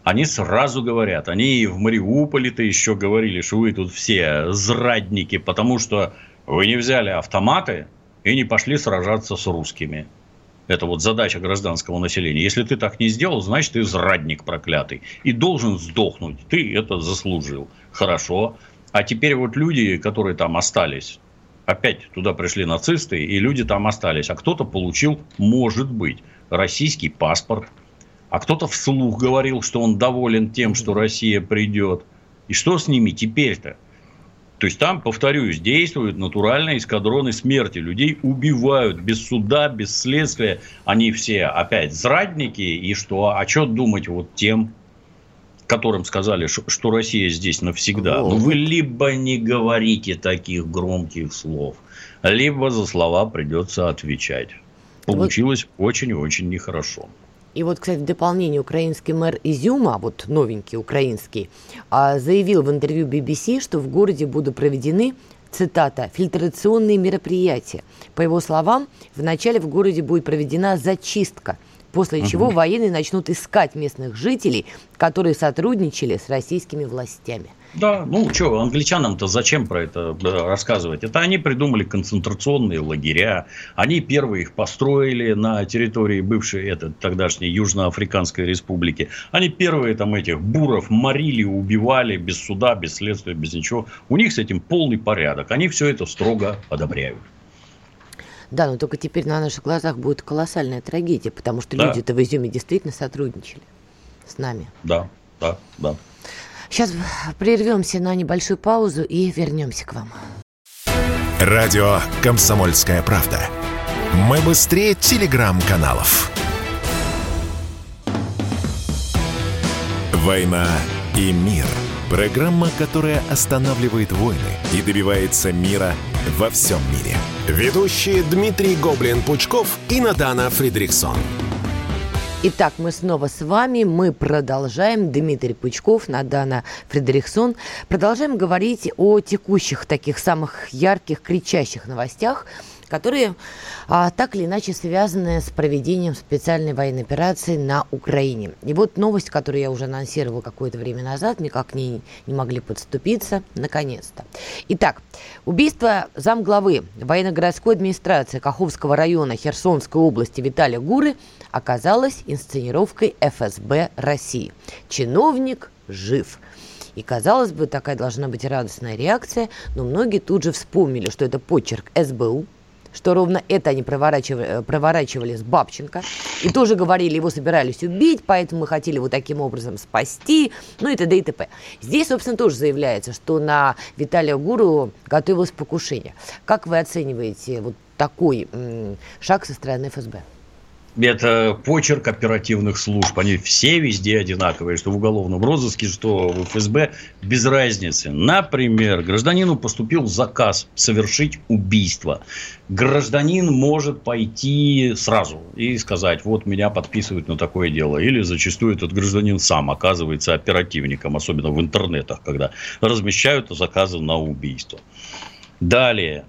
Они 0.03 0.25
сразу 0.25 0.83
говорят, 0.83 1.29
они 1.29 1.67
в 1.67 1.77
Мариуполе-то 1.77 2.63
еще 2.63 2.95
говорили, 2.95 3.43
что 3.43 3.59
вы 3.59 3.73
тут 3.73 3.93
все 3.93 4.51
зрадники, 4.53 5.37
потому 5.37 5.79
что 5.79 6.15
вы 6.47 6.67
не 6.67 6.77
взяли 6.77 7.11
автоматы 7.11 7.87
и 8.25 8.35
не 8.35 8.45
пошли 8.45 8.79
сражаться 8.79 9.37
с 9.37 9.47
русскими. 9.47 10.07
Это 10.71 10.87
вот 10.87 11.03
задача 11.03 11.41
гражданского 11.41 11.99
населения. 11.99 12.45
Если 12.45 12.63
ты 12.63 12.77
так 12.77 13.01
не 13.01 13.09
сделал, 13.09 13.41
значит, 13.41 13.73
ты 13.73 13.83
зрадник 13.83 14.45
проклятый. 14.45 15.03
И 15.25 15.33
должен 15.33 15.81
сдохнуть. 15.81 16.37
Ты 16.49 16.73
это 16.77 17.01
заслужил. 17.01 17.69
Хорошо. 17.91 18.57
А 18.93 19.03
теперь 19.03 19.35
вот 19.35 19.57
люди, 19.57 19.97
которые 19.97 20.37
там 20.37 20.57
остались, 20.57 21.19
опять 21.67 22.09
туда 22.15 22.35
пришли 22.35 22.65
нацисты, 22.67 23.21
и 23.21 23.41
люди 23.41 23.65
там 23.65 23.89
остались. 23.89 24.31
А 24.31 24.37
кто-то 24.37 24.63
получил, 24.63 25.19
может 25.39 25.91
быть, 25.91 26.19
российский 26.51 27.09
паспорт. 27.09 27.67
А 28.29 28.39
кто-то 28.39 28.69
вслух 28.69 29.19
говорил, 29.19 29.63
что 29.63 29.81
он 29.81 29.99
доволен 29.99 30.53
тем, 30.53 30.77
что 30.77 30.95
Россия 30.95 31.41
придет. 31.41 32.05
И 32.47 32.53
что 32.53 32.79
с 32.79 32.87
ними 32.87 33.11
теперь-то? 33.11 33.77
То 34.61 34.67
есть 34.67 34.79
там, 34.79 35.01
повторюсь, 35.01 35.59
действуют 35.59 36.19
натуральные 36.19 36.77
эскадроны 36.77 37.33
смерти. 37.33 37.79
Людей 37.79 38.19
убивают 38.23 39.01
без 39.01 39.27
суда, 39.27 39.71
без 39.71 39.99
следствия. 39.99 40.61
Они 40.85 41.13
все 41.13 41.47
опять 41.47 41.95
зрадники. 41.95 42.61
И 42.61 42.93
что? 42.93 43.31
А 43.31 43.49
что 43.49 43.65
думать 43.65 44.07
вот 44.07 44.35
тем, 44.35 44.75
которым 45.67 46.05
сказали, 46.05 46.47
что 46.47 46.91
Россия 46.91 47.31
здесь 47.31 47.63
навсегда? 47.63 48.21
Ну, 48.21 48.37
вы 48.37 48.53
либо 48.53 49.15
не 49.15 49.39
говорите 49.39 50.15
таких 50.15 50.71
громких 50.71 51.33
слов, 51.33 51.77
либо 52.23 52.69
за 52.69 52.85
слова 52.85 53.25
придется 53.25 53.89
отвечать. 53.89 54.51
Получилось 55.07 55.69
очень-очень 55.79 56.51
нехорошо. 56.51 57.09
И 57.55 57.63
вот, 57.63 57.81
кстати, 57.81 57.99
в 57.99 58.05
дополнение 58.05 58.61
украинский 58.61 59.13
мэр 59.13 59.41
Изюма, 59.43 59.99
вот 59.99 60.25
новенький 60.29 60.79
украинский, 60.79 61.51
а, 61.91 62.19
заявил 62.19 62.63
в 62.63 62.71
интервью 62.71 63.07
BBC, 63.07 63.61
что 63.61 63.79
в 63.79 63.89
городе 63.89 64.27
будут 64.27 64.55
проведены 64.55 65.15
цитата, 65.51 66.11
фильтрационные 66.15 66.97
мероприятия. 66.97 67.83
По 68.15 68.23
его 68.23 68.41
словам, 68.41 68.87
вначале 69.17 69.59
в 69.59 69.67
городе 69.67 70.03
будет 70.03 70.25
проведена 70.25 70.77
зачистка 70.77 71.59
после 71.93 72.25
чего 72.27 72.47
угу. 72.47 72.55
военные 72.55 72.91
начнут 72.91 73.29
искать 73.31 73.75
местных 73.75 74.17
жителей, 74.17 74.67
которые 74.97 75.35
сотрудничали 75.35 76.21
с 76.25 76.29
российскими 76.29 76.85
властями. 76.85 77.51
Да, 77.75 78.05
ну 78.05 78.33
что, 78.35 78.61
англичанам-то 78.61 79.29
зачем 79.29 79.67
про 79.67 79.83
это 79.83 80.17
рассказывать? 80.23 81.05
Это 81.05 81.21
они 81.21 81.39
придумали 81.39 81.85
концентрационные 81.85 82.81
лагеря, 82.81 83.47
они 83.77 84.01
первые 84.01 84.43
их 84.43 84.53
построили 84.53 85.35
на 85.35 85.65
территории 85.65 86.21
бывшей 86.21 86.69
это, 86.69 86.91
тогдашней 86.91 87.49
Южноафриканской 87.49 88.45
республики. 88.45 89.09
Они 89.31 89.49
первые 89.51 89.95
там 89.95 90.15
этих 90.17 90.41
буров 90.41 90.91
морили, 90.91 91.45
убивали 91.45 92.17
без 92.17 92.45
суда, 92.45 92.75
без 92.75 92.95
следствия, 92.97 93.35
без 93.35 93.53
ничего. 93.53 93.87
У 94.09 94.17
них 94.17 94.33
с 94.33 94.39
этим 94.39 94.61
полный 94.61 94.99
порядок. 94.99 95.53
Они 95.53 95.69
все 95.69 95.87
это 95.87 96.07
строго 96.07 96.57
одобряют. 96.71 97.19
Да, 98.51 98.67
но 98.67 98.79
только 98.79 98.97
теперь 98.97 99.29
на 99.29 99.41
наших 99.41 99.63
глазах 99.63 99.97
будет 99.97 100.23
колоссальная 100.23 100.81
трагедия, 100.81 101.31
потому 101.31 101.61
что 101.61 101.77
да. 101.77 101.87
люди-то 101.87 102.15
в 102.15 102.23
Изюме 102.23 102.49
действительно 102.49 102.93
сотрудничали 102.93 103.63
с 104.27 104.39
нами. 104.39 104.67
Да, 104.83 105.09
да, 105.39 105.57
да. 105.79 105.95
Сейчас 106.71 106.93
прервемся 107.39 107.99
на 107.99 108.15
небольшую 108.15 108.57
паузу 108.57 109.03
и 109.03 109.31
вернемся 109.31 109.85
к 109.85 109.93
вам. 109.93 110.13
Радио 111.41 112.01
«Комсомольская 112.23 113.03
правда». 113.03 113.41
Мы 114.15 114.41
быстрее 114.41 114.95
телеграм-каналов. 114.95 116.31
«Война 120.13 120.69
и 121.17 121.33
мир»– 121.33 121.67
программа, 122.11 122.69
которая 122.79 123.23
останавливает 123.31 124.13
войны 124.13 124.39
и 124.73 124.83
добивается 124.83 125.53
мира 125.53 125.95
во 126.39 126.51
всем 126.51 126.79
мире. 126.93 127.17
Ведущие 127.49 128.23
Дмитрий 128.23 128.77
Гоблин-Пучков 128.77 129.67
и 129.89 130.01
Надана 130.01 130.51
Фридриксон. 130.51 131.17
Итак, 132.43 132.73
мы 132.79 132.91
снова 132.91 133.27
с 133.27 133.43
вами. 133.43 133.85
Мы 133.85 134.15
продолжаем. 134.15 135.13
Дмитрий 135.13 135.53
Пучков, 135.53 136.09
Надана 136.09 136.65
Фредериксон. 136.89 137.55
Продолжаем 137.87 138.39
говорить 138.39 138.91
о 138.97 139.21
текущих 139.21 139.85
таких 139.85 140.19
самых 140.19 140.73
ярких, 140.73 141.21
кричащих 141.21 141.87
новостях– 141.87 142.47
которые 142.91 143.35
а, 143.89 144.11
так 144.11 144.35
или 144.35 144.45
иначе 144.45 144.75
связаны 144.75 145.41
с 145.41 145.49
проведением 145.49 146.15
специальной 146.15 146.75
военной 146.75 147.03
операции 147.03 147.57
на 147.57 147.87
Украине. 147.91 148.51
И 148.63 148.75
вот 148.75 148.99
новость, 148.99 149.31
которую 149.31 149.63
я 149.63 149.71
уже 149.71 149.85
анонсировала 149.85 150.43
какое-то 150.43 150.77
время 150.77 151.03
назад, 151.03 151.41
никак 151.41 151.69
к 151.69 151.75
ней 151.75 152.03
не 152.27 152.35
могли 152.35 152.61
подступиться, 152.61 153.43
наконец-то. 153.55 154.25
Итак, 154.69 155.01
убийство 155.47 156.09
замглавы 156.17 156.85
военно-городской 156.97 157.77
администрации 157.77 158.41
Каховского 158.41 158.97
района 158.97 159.37
Херсонской 159.37 160.03
области 160.03 160.41
Виталия 160.41 160.81
Гуры 160.81 161.17
оказалось 161.53 162.25
инсценировкой 162.27 163.15
ФСБ 163.21 163.91
России. 163.97 164.53
Чиновник 164.89 165.71
жив. 165.89 166.39
И, 166.95 167.03
казалось 167.03 167.53
бы, 167.53 167.67
такая 167.67 167.97
должна 167.97 168.29
быть 168.29 168.45
радостная 168.45 168.97
реакция, 168.97 169.49
но 169.77 169.85
многие 169.85 170.19
тут 170.19 170.43
же 170.43 170.53
вспомнили, 170.53 171.11
что 171.11 171.25
это 171.25 171.39
почерк 171.39 171.91
СБУ, 171.95 172.47
что 172.93 173.15
ровно 173.15 173.43
это 173.49 173.71
они 173.71 173.83
проворачивали, 173.83 174.47
э, 174.47 174.63
проворачивали 174.63 175.37
с 175.37 175.43
Бабченко. 175.43 176.03
И 176.43 176.51
тоже 176.51 176.75
говорили, 176.75 177.17
его 177.17 177.31
собирались 177.31 177.83
убить, 177.83 178.23
поэтому 178.25 178.63
мы 178.63 178.67
хотели 178.67 178.97
его 178.97 179.09
таким 179.09 179.41
образом 179.41 179.79
спасти, 179.79 180.53
ну 180.81 180.89
и 180.89 180.97
т.д. 180.97 181.19
и 181.19 181.23
т.п. 181.23 181.49
Здесь, 181.81 182.09
собственно, 182.09 182.37
тоже 182.37 182.57
заявляется, 182.57 183.13
что 183.13 183.39
на 183.39 183.77
Виталия 183.97 184.37
Гуру 184.37 184.93
готовилось 185.07 185.51
покушение. 185.51 186.15
Как 186.45 186.67
вы 186.67 186.79
оцениваете 186.79 187.61
вот 187.61 187.75
такой 187.97 188.49
шаг 189.21 189.45
со 189.45 189.55
стороны 189.55 189.91
ФСБ? 189.91 190.23
Это 191.09 191.59
почерк 191.65 192.09
оперативных 192.09 192.79
служб. 192.79 193.19
Они 193.19 193.37
все 193.37 193.79
везде 193.81 194.19
одинаковые, 194.19 194.77
что 194.77 194.91
в 194.91 194.97
уголовном 194.97 195.43
розыске, 195.45 195.87
что 195.87 196.29
в 196.29 196.45
ФСБ, 196.45 196.93
без 197.23 197.45
разницы. 197.47 198.11
Например, 198.11 199.03
гражданину 199.03 199.57
поступил 199.57 200.07
заказ 200.07 200.69
совершить 200.75 201.39
убийство. 201.49 202.23
Гражданин 202.69 203.53
может 203.53 204.03
пойти 204.03 204.95
сразу 204.97 205.43
и 205.57 205.77
сказать, 205.79 206.25
вот 206.25 206.47
меня 206.47 206.71
подписывают 206.71 207.29
на 207.29 207.37
такое 207.37 207.71
дело. 207.71 207.99
Или 207.99 208.23
зачастую 208.23 208.77
этот 208.77 208.93
гражданин 208.93 209.39
сам 209.39 209.71
оказывается 209.71 210.35
оперативником, 210.35 211.17
особенно 211.17 211.51
в 211.51 211.61
интернетах, 211.61 212.23
когда 212.23 212.51
размещают 212.81 213.49
заказы 213.51 213.99
на 213.99 214.17
убийство. 214.17 214.79
Далее, 215.61 216.25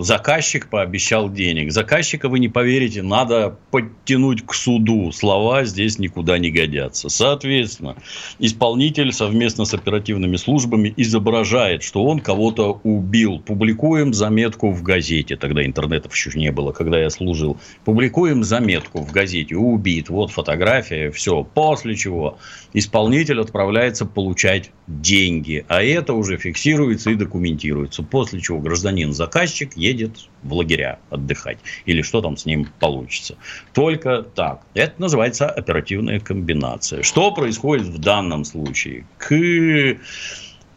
заказчик 0.00 0.68
пообещал 0.68 1.30
денег. 1.30 1.70
Заказчика, 1.70 2.28
вы 2.28 2.38
не 2.38 2.48
поверите, 2.48 3.02
надо 3.02 3.56
подтянуть 3.70 4.44
к 4.44 4.54
суду. 4.54 5.12
Слова 5.12 5.64
здесь 5.64 5.98
никуда 5.98 6.38
не 6.38 6.50
годятся. 6.50 7.08
Соответственно, 7.08 7.96
исполнитель 8.38 9.12
совместно 9.12 9.64
с 9.64 9.74
оперативными 9.74 10.36
службами 10.36 10.92
изображает, 10.96 11.82
что 11.82 12.04
он 12.04 12.20
кого-то 12.20 12.80
убил. 12.82 13.38
Публикуем 13.38 14.14
заметку 14.14 14.70
в 14.70 14.82
газете. 14.82 15.36
Тогда 15.36 15.64
интернетов 15.64 16.14
еще 16.14 16.30
не 16.38 16.50
было, 16.50 16.72
когда 16.72 16.98
я 16.98 17.10
служил. 17.10 17.58
Публикуем 17.84 18.42
заметку 18.42 19.02
в 19.02 19.12
газете. 19.12 19.56
Убит. 19.56 20.08
Вот 20.08 20.30
фотография. 20.30 21.10
Все. 21.10 21.44
После 21.44 21.94
чего 21.94 22.38
исполнитель 22.72 23.40
отправляется 23.40 24.06
получать 24.06 24.70
деньги. 24.86 25.64
А 25.68 25.82
это 25.82 26.14
уже 26.14 26.38
фиксируется 26.38 27.10
и 27.10 27.14
документируется. 27.14 28.02
После 28.02 28.40
чего 28.40 28.60
гражданин 28.60 29.12
за 29.12 29.25
заказчик 29.26 29.76
едет 29.76 30.28
в 30.42 30.52
лагеря 30.52 30.98
отдыхать. 31.10 31.58
Или 31.84 32.02
что 32.02 32.22
там 32.22 32.36
с 32.36 32.46
ним 32.46 32.68
получится. 32.78 33.36
Только 33.74 34.22
так. 34.22 34.62
Это 34.74 34.94
называется 35.00 35.50
оперативная 35.50 36.20
комбинация. 36.20 37.02
Что 37.02 37.32
происходит 37.32 37.86
в 37.86 37.98
данном 37.98 38.44
случае? 38.44 39.04
К 39.18 39.34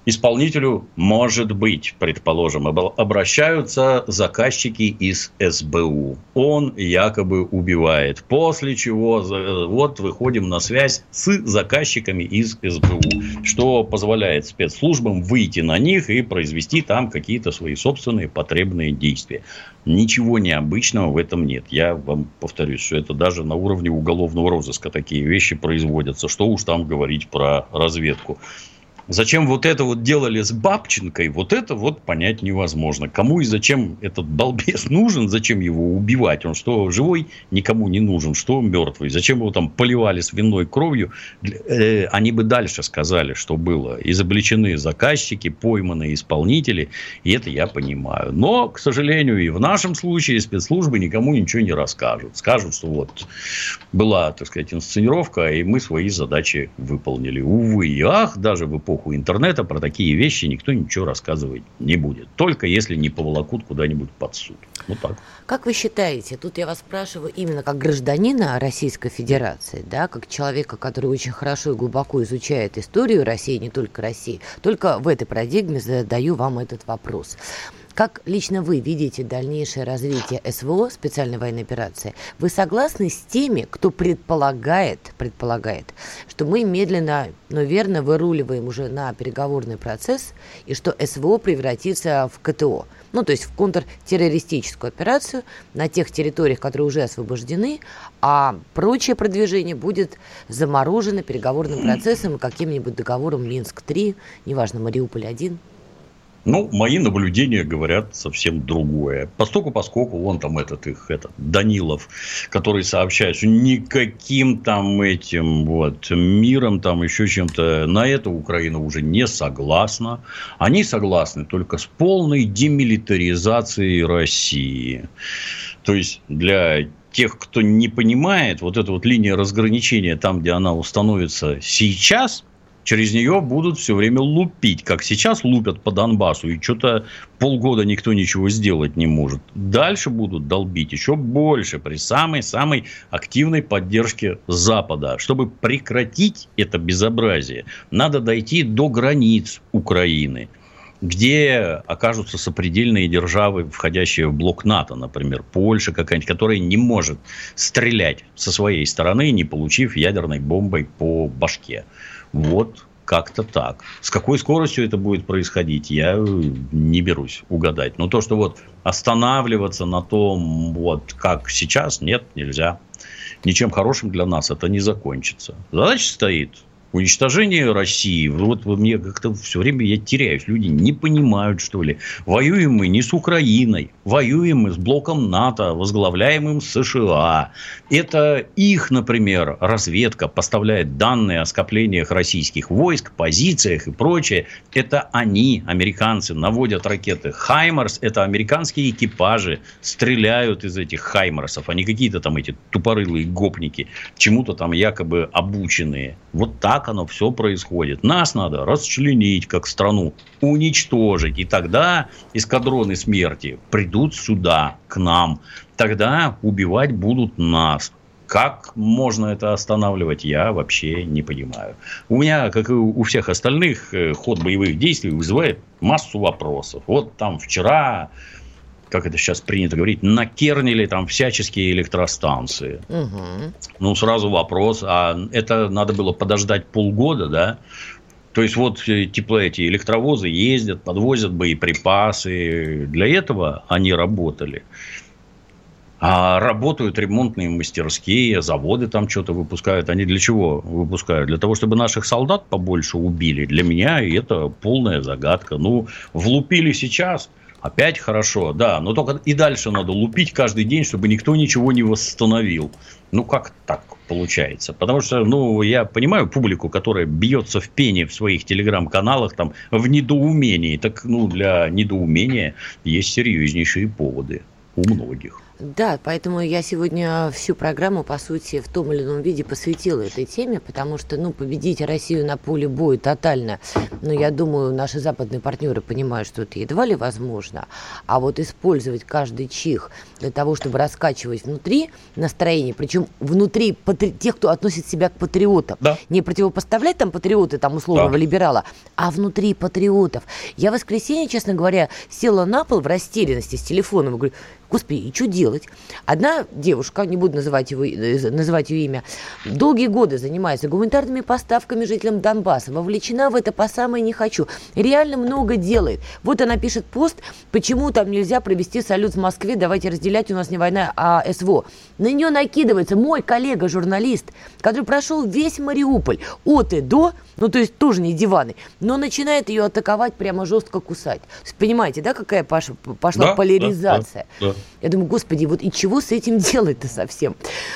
исполнителю, 0.06 0.88
может 0.96 1.52
быть, 1.52 1.96
предположим, 2.00 2.68
обращаются 2.68 4.04
заказчики 4.08 4.84
из 4.84 5.32
СБУ. 5.40 6.18
Он 6.34 6.74
якобы 6.76 7.44
убивает. 7.44 8.24
После 8.28 8.76
чего 8.76 9.22
вот 9.68 10.00
выходим 10.00 10.50
на 10.50 10.60
связь 10.60 11.04
с 11.12 11.40
заказчиками 11.46 12.24
из 12.24 12.58
СБУ, 12.64 13.02
что 13.44 13.84
позволяет 13.84 14.48
спецслужбам 14.48 15.22
выйти 15.22 15.60
на 15.60 15.78
них 15.78 16.10
и 16.10 16.22
произвести 16.22 16.82
там 16.82 17.10
какие-то 17.10 17.52
свои 17.52 17.76
собственные 17.76 18.30
потребные 18.30 18.92
действия. 18.92 19.44
Ничего 19.86 20.40
необычного 20.40 21.12
в 21.12 21.18
этом 21.18 21.46
нет. 21.46 21.66
Я 21.70 21.96
вам 21.96 22.30
повторюсь, 22.40 22.82
что 22.82 22.98
это 22.98 23.14
даже 23.14 23.44
на 23.44 23.56
уровне 23.56 23.90
уголовного 23.90 24.50
розыска 24.50 24.90
такие 24.90 25.24
вещи 25.24 25.56
производятся. 25.56 26.28
Что 26.28 26.48
уж 26.48 26.64
там 26.64 26.88
говорить 26.88 27.28
про 27.28 27.68
разведку. 27.72 28.38
Зачем 29.12 29.48
вот 29.48 29.66
это 29.66 29.86
вот 29.86 30.04
делали 30.04 30.44
с 30.44 30.52
Бабченкой, 30.52 31.30
вот 31.30 31.52
это 31.52 31.74
вот 31.74 32.04
понять 32.04 32.44
невозможно. 32.44 33.10
Кому 33.10 33.42
и 33.42 33.44
зачем 33.44 33.98
этот 34.02 34.28
балбес 34.28 34.88
нужен, 34.92 35.30
зачем 35.30 35.62
его 35.62 35.96
убивать? 35.96 36.46
Он 36.46 36.54
что, 36.54 36.92
живой 36.92 37.26
никому 37.50 37.88
не 37.88 38.02
нужен, 38.02 38.36
что 38.36 38.62
мертвый? 38.62 39.10
Зачем 39.10 39.40
его 39.40 39.50
там 39.50 39.68
поливали 39.68 40.22
свиной 40.22 40.68
кровью? 40.68 41.12
Э, 41.42 42.06
они 42.12 42.32
бы 42.32 42.44
дальше 42.44 42.84
сказали, 42.84 43.34
что 43.34 43.58
было. 43.58 43.98
Изобличены 44.00 44.78
заказчики, 44.78 45.50
пойманы 45.50 46.14
исполнители, 46.14 46.90
и 47.24 47.32
это 47.32 47.50
я 47.50 47.66
понимаю. 47.66 48.32
Но, 48.32 48.70
к 48.70 48.78
сожалению, 48.78 49.40
и 49.40 49.50
в 49.50 49.60
нашем 49.60 49.96
случае 49.96 50.40
спецслужбы 50.40 51.00
никому 51.00 51.34
ничего 51.34 51.64
не 51.64 51.74
расскажут. 51.74 52.38
Скажут, 52.38 52.76
что 52.76 52.86
вот 52.86 53.26
была, 53.92 54.32
так 54.34 54.48
сказать, 54.48 54.72
инсценировка, 54.72 55.52
и 55.52 55.64
мы 55.64 55.80
свои 55.80 56.10
задачи 56.10 56.70
выполнили. 56.78 57.42
Увы 57.42 57.88
и 57.88 58.04
ах, 58.04 58.38
даже 58.38 58.68
в 58.68 58.78
эпоху 58.78 58.99
эпоху 59.00 59.16
интернета 59.16 59.64
про 59.64 59.80
такие 59.80 60.16
вещи 60.16 60.46
никто 60.46 60.74
ничего 60.74 61.06
рассказывать 61.06 61.64
не 61.80 61.96
будет. 61.96 62.28
Только 62.36 62.68
если 62.68 62.96
не 62.96 63.10
поволокут 63.10 63.64
куда-нибудь 63.66 64.10
под 64.12 64.36
суд. 64.36 64.58
Вот 64.88 65.00
так. 65.00 65.18
Как 65.46 65.66
вы 65.66 65.74
считаете, 65.74 66.38
тут 66.38 66.58
я 66.58 66.66
вас 66.66 66.80
спрашиваю 66.80 67.32
именно 67.36 67.64
как 67.64 67.78
гражданина 67.78 68.60
Российской 68.60 69.10
Федерации, 69.10 69.84
да, 69.90 70.08
как 70.08 70.28
человека, 70.28 70.78
который 70.78 71.08
очень 71.08 71.32
хорошо 71.32 71.72
и 71.72 71.76
глубоко 71.76 72.24
изучает 72.24 72.78
историю 72.78 73.24
России, 73.24 73.58
не 73.58 73.70
только 73.70 74.02
России, 74.02 74.40
только 74.62 75.00
в 75.00 75.08
этой 75.08 75.26
парадигме 75.26 75.80
задаю 75.80 76.36
вам 76.36 76.60
этот 76.60 76.86
вопрос. 76.88 77.38
Как 78.00 78.22
лично 78.24 78.62
вы 78.62 78.80
видите 78.80 79.26
дальнейшее 79.26 79.84
развитие 79.84 80.42
СВО, 80.50 80.88
специальной 80.88 81.38
военной 81.38 81.64
операции? 81.64 82.16
Вы 82.38 82.48
согласны 82.48 83.10
с 83.10 83.18
теми, 83.18 83.68
кто 83.70 83.92
предполагает, 83.92 85.12
предполагает, 85.18 85.94
что 86.30 86.46
мы 86.46 86.64
медленно, 86.64 87.28
но 87.50 87.62
верно 87.62 88.02
выруливаем 88.02 88.70
уже 88.70 88.88
на 88.88 89.14
переговорный 89.14 89.76
процесс 89.76 90.34
и 90.66 90.76
что 90.76 90.96
СВО 90.98 91.40
превратится 91.40 92.32
в 92.34 92.40
КТО? 92.40 92.86
ну, 93.12 93.24
то 93.24 93.32
есть 93.32 93.44
в 93.44 93.54
контртеррористическую 93.54 94.90
операцию 94.90 95.44
на 95.74 95.90
тех 95.90 96.10
территориях, 96.10 96.62
которые 96.62 96.88
уже 96.88 97.02
освобождены, 97.02 97.82
а 98.22 98.58
прочее 98.74 99.18
продвижение 99.18 99.76
будет 99.76 100.18
заморожено 100.48 101.22
переговорным 101.22 101.82
процессом 101.82 102.36
и 102.36 102.40
каким-нибудь 102.40 102.96
договором 102.96 103.44
Минск-3, 103.44 104.16
неважно, 104.46 104.80
Мариуполь-1. 104.80 105.58
Ну, 106.46 106.70
мои 106.72 107.00
наблюдения 107.00 107.64
говорят 107.64 108.16
совсем 108.16 108.66
другое. 108.66 109.30
Постоку 109.38 109.72
поскольку 109.72 110.18
вон 110.18 110.40
там 110.40 110.58
этот 110.58 110.88
их, 110.88 111.06
этот, 111.10 111.32
Данилов, 111.38 112.08
который 112.50 112.84
сообщает, 112.84 113.36
что 113.36 113.48
никаким 113.48 114.60
там 114.60 115.02
этим 115.02 115.66
вот 115.66 116.10
миром, 116.10 116.80
там 116.80 117.04
еще 117.04 117.28
чем-то, 117.28 117.86
на 117.88 118.08
это 118.08 118.30
Украина 118.30 118.80
уже 118.80 119.02
не 119.02 119.28
согласна. 119.28 120.24
Они 120.58 120.84
согласны 120.84 121.46
только 121.46 121.78
с 121.78 121.86
полной 121.86 122.46
демилитаризацией 122.46 124.04
России. 124.06 125.10
То 125.84 125.94
есть, 125.94 126.22
для 126.30 126.88
тех, 127.12 127.38
кто 127.38 127.62
не 127.62 127.90
понимает, 127.90 128.62
вот 128.62 128.78
эта 128.78 128.92
вот 128.92 129.06
линия 129.06 129.36
разграничения, 129.36 130.16
там, 130.16 130.42
где 130.42 130.52
она 130.52 130.74
установится 130.74 131.60
сейчас, 131.62 132.46
через 132.84 133.14
нее 133.14 133.42
будут 133.42 133.78
все 133.78 133.96
время 133.96 134.22
лупить, 134.22 134.84
как 134.84 135.04
сейчас 135.04 135.44
лупят 135.44 135.82
по 135.82 135.92
Донбассу, 135.92 136.50
и 136.50 136.62
что-то 136.62 137.06
полгода 137.38 137.84
никто 137.84 138.14
ничего 138.14 138.50
сделать 138.50 138.98
не 138.98 139.08
может. 139.08 139.42
Дальше 139.56 140.10
будут 140.10 140.48
долбить 140.48 140.92
еще 140.92 141.16
больше 141.16 141.80
при 141.80 141.96
самой-самой 141.96 142.86
активной 143.10 143.62
поддержке 143.62 144.40
Запада. 144.48 145.18
Чтобы 145.20 145.50
прекратить 145.50 146.48
это 146.58 146.78
безобразие, 146.78 147.66
надо 147.92 148.20
дойти 148.20 148.64
до 148.64 148.90
границ 148.90 149.62
Украины 149.72 150.50
где 151.02 151.82
окажутся 151.88 152.38
сопредельные 152.38 153.08
державы, 153.08 153.70
входящие 153.70 154.28
в 154.28 154.34
блок 154.34 154.66
НАТО, 154.66 154.96
например, 154.96 155.44
Польша 155.44 155.94
какая-нибудь, 155.94 156.28
которая 156.28 156.60
не 156.60 156.78
может 156.78 157.20
стрелять 157.56 158.26
со 158.36 158.52
своей 158.52 158.86
стороны, 158.86 159.32
не 159.32 159.44
получив 159.44 159.96
ядерной 159.96 160.40
бомбой 160.40 160.86
по 160.98 161.28
башке. 161.28 161.86
Вот 162.34 162.86
как-то 163.06 163.42
так. 163.42 163.84
С 164.02 164.12
какой 164.12 164.38
скоростью 164.38 164.86
это 164.86 164.96
будет 164.96 165.26
происходить, 165.26 165.90
я 165.90 166.16
не 166.16 167.02
берусь 167.02 167.44
угадать. 167.50 167.98
Но 167.98 168.08
то, 168.08 168.22
что 168.22 168.36
вот 168.36 168.60
останавливаться 168.84 169.86
на 169.86 170.04
том, 170.04 170.74
вот 170.76 171.14
как 171.14 171.50
сейчас, 171.50 172.02
нет, 172.02 172.24
нельзя. 172.36 172.80
Ничем 173.44 173.72
хорошим 173.72 174.12
для 174.12 174.28
нас 174.28 174.52
это 174.52 174.70
не 174.70 174.80
закончится. 174.80 175.56
Задача 175.72 176.04
стоит 176.04 176.52
уничтожение 176.92 177.72
России. 177.72 178.28
Вот 178.28 178.66
мне 178.66 178.98
как-то 178.98 179.34
все 179.34 179.60
время 179.60 179.86
я 179.86 179.98
теряюсь. 179.98 180.48
Люди 180.48 180.68
не 180.68 180.94
понимают, 180.94 181.62
что 181.62 181.84
ли. 181.84 181.98
Воюем 182.26 182.74
мы 182.74 182.88
не 182.88 183.02
с 183.02 183.14
Украиной. 183.14 183.92
Воюем 184.06 184.60
мы 184.60 184.72
с 184.72 184.78
блоком 184.78 185.30
НАТО, 185.30 185.74
возглавляемым 185.74 186.62
США. 186.62 187.52
Это 187.90 188.46
их, 188.56 188.92
например, 188.92 189.58
разведка 189.60 190.28
поставляет 190.28 190.98
данные 190.98 191.42
о 191.42 191.46
скоплениях 191.46 192.12
российских 192.12 192.70
войск, 192.72 193.12
позициях 193.12 193.88
и 193.88 193.92
прочее. 193.92 194.48
Это 194.74 195.10
они, 195.12 195.64
американцы, 195.68 196.34
наводят 196.34 196.86
ракеты. 196.86 197.32
Хаймарс– 197.32 198.00
это 198.02 198.24
американские 198.24 198.90
экипажи, 198.90 199.60
стреляют 199.82 200.64
из 200.64 200.78
этих 200.78 201.02
Хаймарсов, 201.02 201.68
не 201.70 201.84
какие-то 201.84 202.20
там 202.20 202.38
эти 202.38 202.56
тупорылые 202.72 203.26
гопники, 203.26 203.88
чему-то 204.18 204.54
там 204.54 204.72
якобы 204.72 205.30
обученные. 205.32 206.18
Вот 206.34 206.60
так 206.60 206.79
оно 206.88 207.06
все 207.06 207.32
происходит. 207.32 208.04
Нас 208.04 208.36
надо 208.36 208.66
расчленить 208.66 209.48
как 209.48 209.68
страну, 209.68 210.14
уничтожить. 210.42 211.38
И 211.40 211.46
тогда 211.46 212.08
эскадроны 212.34 212.96
смерти 212.96 213.60
придут 213.72 214.16
сюда, 214.16 214.78
к 214.88 214.98
нам. 214.98 215.42
Тогда 215.76 216.38
убивать 216.42 216.94
будут 216.94 217.38
нас. 217.38 217.92
Как 218.28 218.76
можно 218.76 219.26
это 219.26 219.54
останавливать, 219.54 220.24
я 220.24 220.52
вообще 220.52 221.04
не 221.04 221.24
понимаю. 221.24 221.76
У 222.10 222.22
меня, 222.22 222.52
как 222.52 222.70
и 222.70 222.74
у 222.74 223.02
всех 223.02 223.28
остальных, 223.28 223.92
э, 223.94 224.14
ход 224.14 224.44
боевых 224.44 224.78
действий 224.78 225.10
вызывает 225.10 225.60
массу 225.82 226.20
вопросов. 226.20 226.84
Вот 226.86 227.18
там 227.18 227.40
вчера 227.40 228.12
как 228.90 229.06
это 229.06 229.18
сейчас 229.18 229.42
принято 229.42 229.76
говорить, 229.76 230.04
накернили 230.04 230.86
там 230.86 231.08
всяческие 231.08 231.72
электростанции. 231.72 232.82
Угу. 232.90 233.54
Ну, 233.80 233.96
сразу 233.96 234.30
вопрос, 234.30 234.84
а 234.86 235.18
это 235.32 235.70
надо 235.70 235.94
было 235.94 236.12
подождать 236.12 236.68
полгода, 236.68 237.28
да? 237.28 237.60
То 238.34 238.44
есть, 238.44 238.56
вот 238.56 238.88
э, 238.88 239.06
типа 239.06 239.40
эти 239.40 239.68
электровозы 239.68 240.28
ездят, 240.28 240.84
подвозят 240.84 241.34
боеприпасы. 241.34 242.86
Для 242.88 243.08
этого 243.08 243.64
они 243.68 243.94
работали. 243.94 244.64
А 246.02 246.40
работают 246.40 246.98
ремонтные 246.98 247.50
мастерские, 247.50 248.42
заводы 248.42 248.88
там 248.88 249.10
что-то 249.10 249.34
выпускают. 249.34 249.90
Они 249.90 250.06
для 250.06 250.18
чего 250.18 250.62
выпускают? 250.62 251.28
Для 251.28 251.38
того, 251.38 251.56
чтобы 251.56 251.76
наших 251.76 252.06
солдат 252.06 252.46
побольше 252.48 252.98
убили. 252.98 253.46
Для 253.46 253.64
меня 253.64 254.00
это 254.02 254.48
полная 254.48 255.02
загадка. 255.02 255.58
Ну, 255.58 255.88
влупили 256.14 256.72
сейчас, 256.72 257.30
Опять 257.62 258.00
хорошо, 258.00 258.54
да, 258.54 258.80
но 258.80 258.94
только 258.94 259.22
и 259.26 259.34
дальше 259.34 259.72
надо 259.72 259.92
лупить 259.92 260.32
каждый 260.32 260.64
день, 260.64 260.86
чтобы 260.86 261.08
никто 261.08 261.36
ничего 261.36 261.72
не 261.72 261.84
восстановил. 261.84 262.72
Ну, 263.12 263.26
как 263.26 263.54
так 263.66 263.84
получается? 264.08 264.74
Потому 264.74 265.02
что, 265.02 265.26
ну, 265.26 265.62
я 265.62 265.84
понимаю 265.84 266.30
публику, 266.30 266.70
которая 266.70 267.06
бьется 267.06 267.60
в 267.60 267.70
пене 267.70 268.06
в 268.06 268.14
своих 268.14 268.46
телеграм-каналах, 268.46 269.36
там, 269.36 269.54
в 269.72 269.88
недоумении. 269.88 270.78
Так, 270.78 271.04
ну, 271.04 271.28
для 271.28 271.70
недоумения 271.70 272.56
есть 272.86 273.12
серьезнейшие 273.12 273.90
поводы 273.90 274.42
у 274.76 274.94
многих. 274.94 275.42
Да, 275.60 276.00
поэтому 276.02 276.40
я 276.40 276.62
сегодня 276.62 277.30
всю 277.34 277.54
программу, 277.54 278.04
по 278.06 278.18
сути, 278.18 278.62
в 278.62 278.70
том 278.70 278.94
или 278.94 279.04
ином 279.04 279.22
виде 279.22 279.44
посвятила 279.44 280.02
этой 280.02 280.24
теме, 280.24 280.62
потому 280.62 280.98
что, 280.98 281.18
ну, 281.18 281.34
победить 281.34 281.82
Россию 281.82 282.26
на 282.26 282.38
поле 282.38 282.70
боя 282.70 282.98
тотально, 282.98 283.60
ну, 284.02 284.14
я 284.18 284.32
думаю, 284.32 284.74
наши 284.74 285.02
западные 285.02 285.42
партнеры 285.42 285.82
понимают, 285.82 286.30
что 286.30 286.44
это 286.44 286.60
едва 286.60 286.86
ли 286.86 286.96
возможно, 286.96 287.68
а 288.06 288.22
вот 288.22 288.40
использовать 288.40 289.04
каждый 289.04 289.50
чих 289.50 289.92
для 290.22 290.32
того, 290.32 290.56
чтобы 290.56 290.78
раскачивать 290.78 291.44
внутри 291.44 291.90
настроение, 292.16 292.74
причем 292.74 293.08
внутри 293.20 293.74
патри... 293.74 294.14
тех, 294.14 294.38
кто 294.38 294.52
относит 294.52 294.88
себя 294.88 295.10
к 295.10 295.14
патриотам, 295.14 295.78
да. 295.82 295.98
не 296.08 296.22
противопоставлять 296.22 296.98
там 296.98 297.12
патриоты, 297.12 297.58
там, 297.58 297.76
условного 297.76 298.12
да. 298.12 298.18
либерала, 298.18 298.64
а 298.96 299.12
внутри 299.12 299.54
патриотов. 299.54 300.24
Я 300.56 300.72
в 300.72 300.76
воскресенье, 300.76 301.28
честно 301.28 301.54
говоря, 301.54 301.90
села 302.10 302.46
на 302.46 302.64
пол 302.64 302.80
в 302.80 302.88
растерянности 302.88 303.58
с 303.58 303.62
телефоном 303.62 304.16
и 304.16 304.18
говорю, 304.18 304.34
Господи, 304.72 305.00
и 305.00 305.14
что 305.14 305.26
делать? 305.26 305.64
Одна 306.06 306.46
девушка, 306.52 307.04
не 307.06 307.18
буду 307.18 307.38
называть, 307.38 307.72
его, 307.72 307.84
э, 307.84 308.30
называть 308.30 308.70
ее 308.70 308.86
имя, 308.86 309.04
долгие 309.46 309.88
годы 309.88 310.20
занимается 310.20 310.68
гуманитарными 310.68 311.22
поставками 311.22 311.86
жителям 311.86 312.22
Донбасса, 312.22 312.72
вовлечена 312.72 313.32
в 313.32 313.36
это 313.36 313.52
по 313.52 313.68
самое 313.68 314.04
не 314.04 314.14
хочу. 314.14 314.48
Реально 314.76 315.18
много 315.18 315.56
делает. 315.58 316.02
Вот 316.22 316.42
она 316.42 316.58
пишет 316.58 316.86
пост, 316.86 317.16
почему 317.52 317.92
там 317.92 318.12
нельзя 318.12 318.42
провести 318.42 318.82
салют 318.84 319.14
в 319.14 319.20
Москве, 319.20 319.56
давайте 319.56 319.90
разделять, 319.90 320.30
у 320.30 320.36
нас 320.36 320.52
не 320.52 320.60
война, 320.60 320.94
а 320.96 321.24
СВО. 321.34 321.66
На 321.98 322.12
нее 322.12 322.30
накидывается 322.30 322.96
мой 322.96 323.24
коллега-журналист, 323.24 324.26
который 324.62 324.86
прошел 324.86 325.26
весь 325.26 325.58
Мариуполь 325.58 326.20
от 326.46 326.74
и 326.74 326.82
до, 326.82 327.14
ну 327.38 327.50
то 327.50 327.58
есть 327.58 327.76
тоже 327.78 328.02
не 328.02 328.14
диваны, 328.14 328.56
но 328.80 328.98
начинает 328.98 329.50
ее 329.50 329.66
атаковать, 329.66 330.14
прямо 330.14 330.46
жестко 330.46 330.80
кусать. 330.80 331.22
Понимаете, 331.58 332.02
да, 332.02 332.14
какая 332.14 332.44
пошла 332.44 332.76
да, 333.26 333.36
поляризация? 333.36 334.28
Да, 334.40 334.48
да. 334.48 334.59
Я 334.82 334.90
думаю, 334.90 335.08
господи, 335.08 335.46
вот 335.46 335.62
и 335.62 335.72
чего 335.72 336.02
с 336.02 336.12
этим 336.12 336.38
делать-то 336.40 336.88
совсем? 336.88 337.36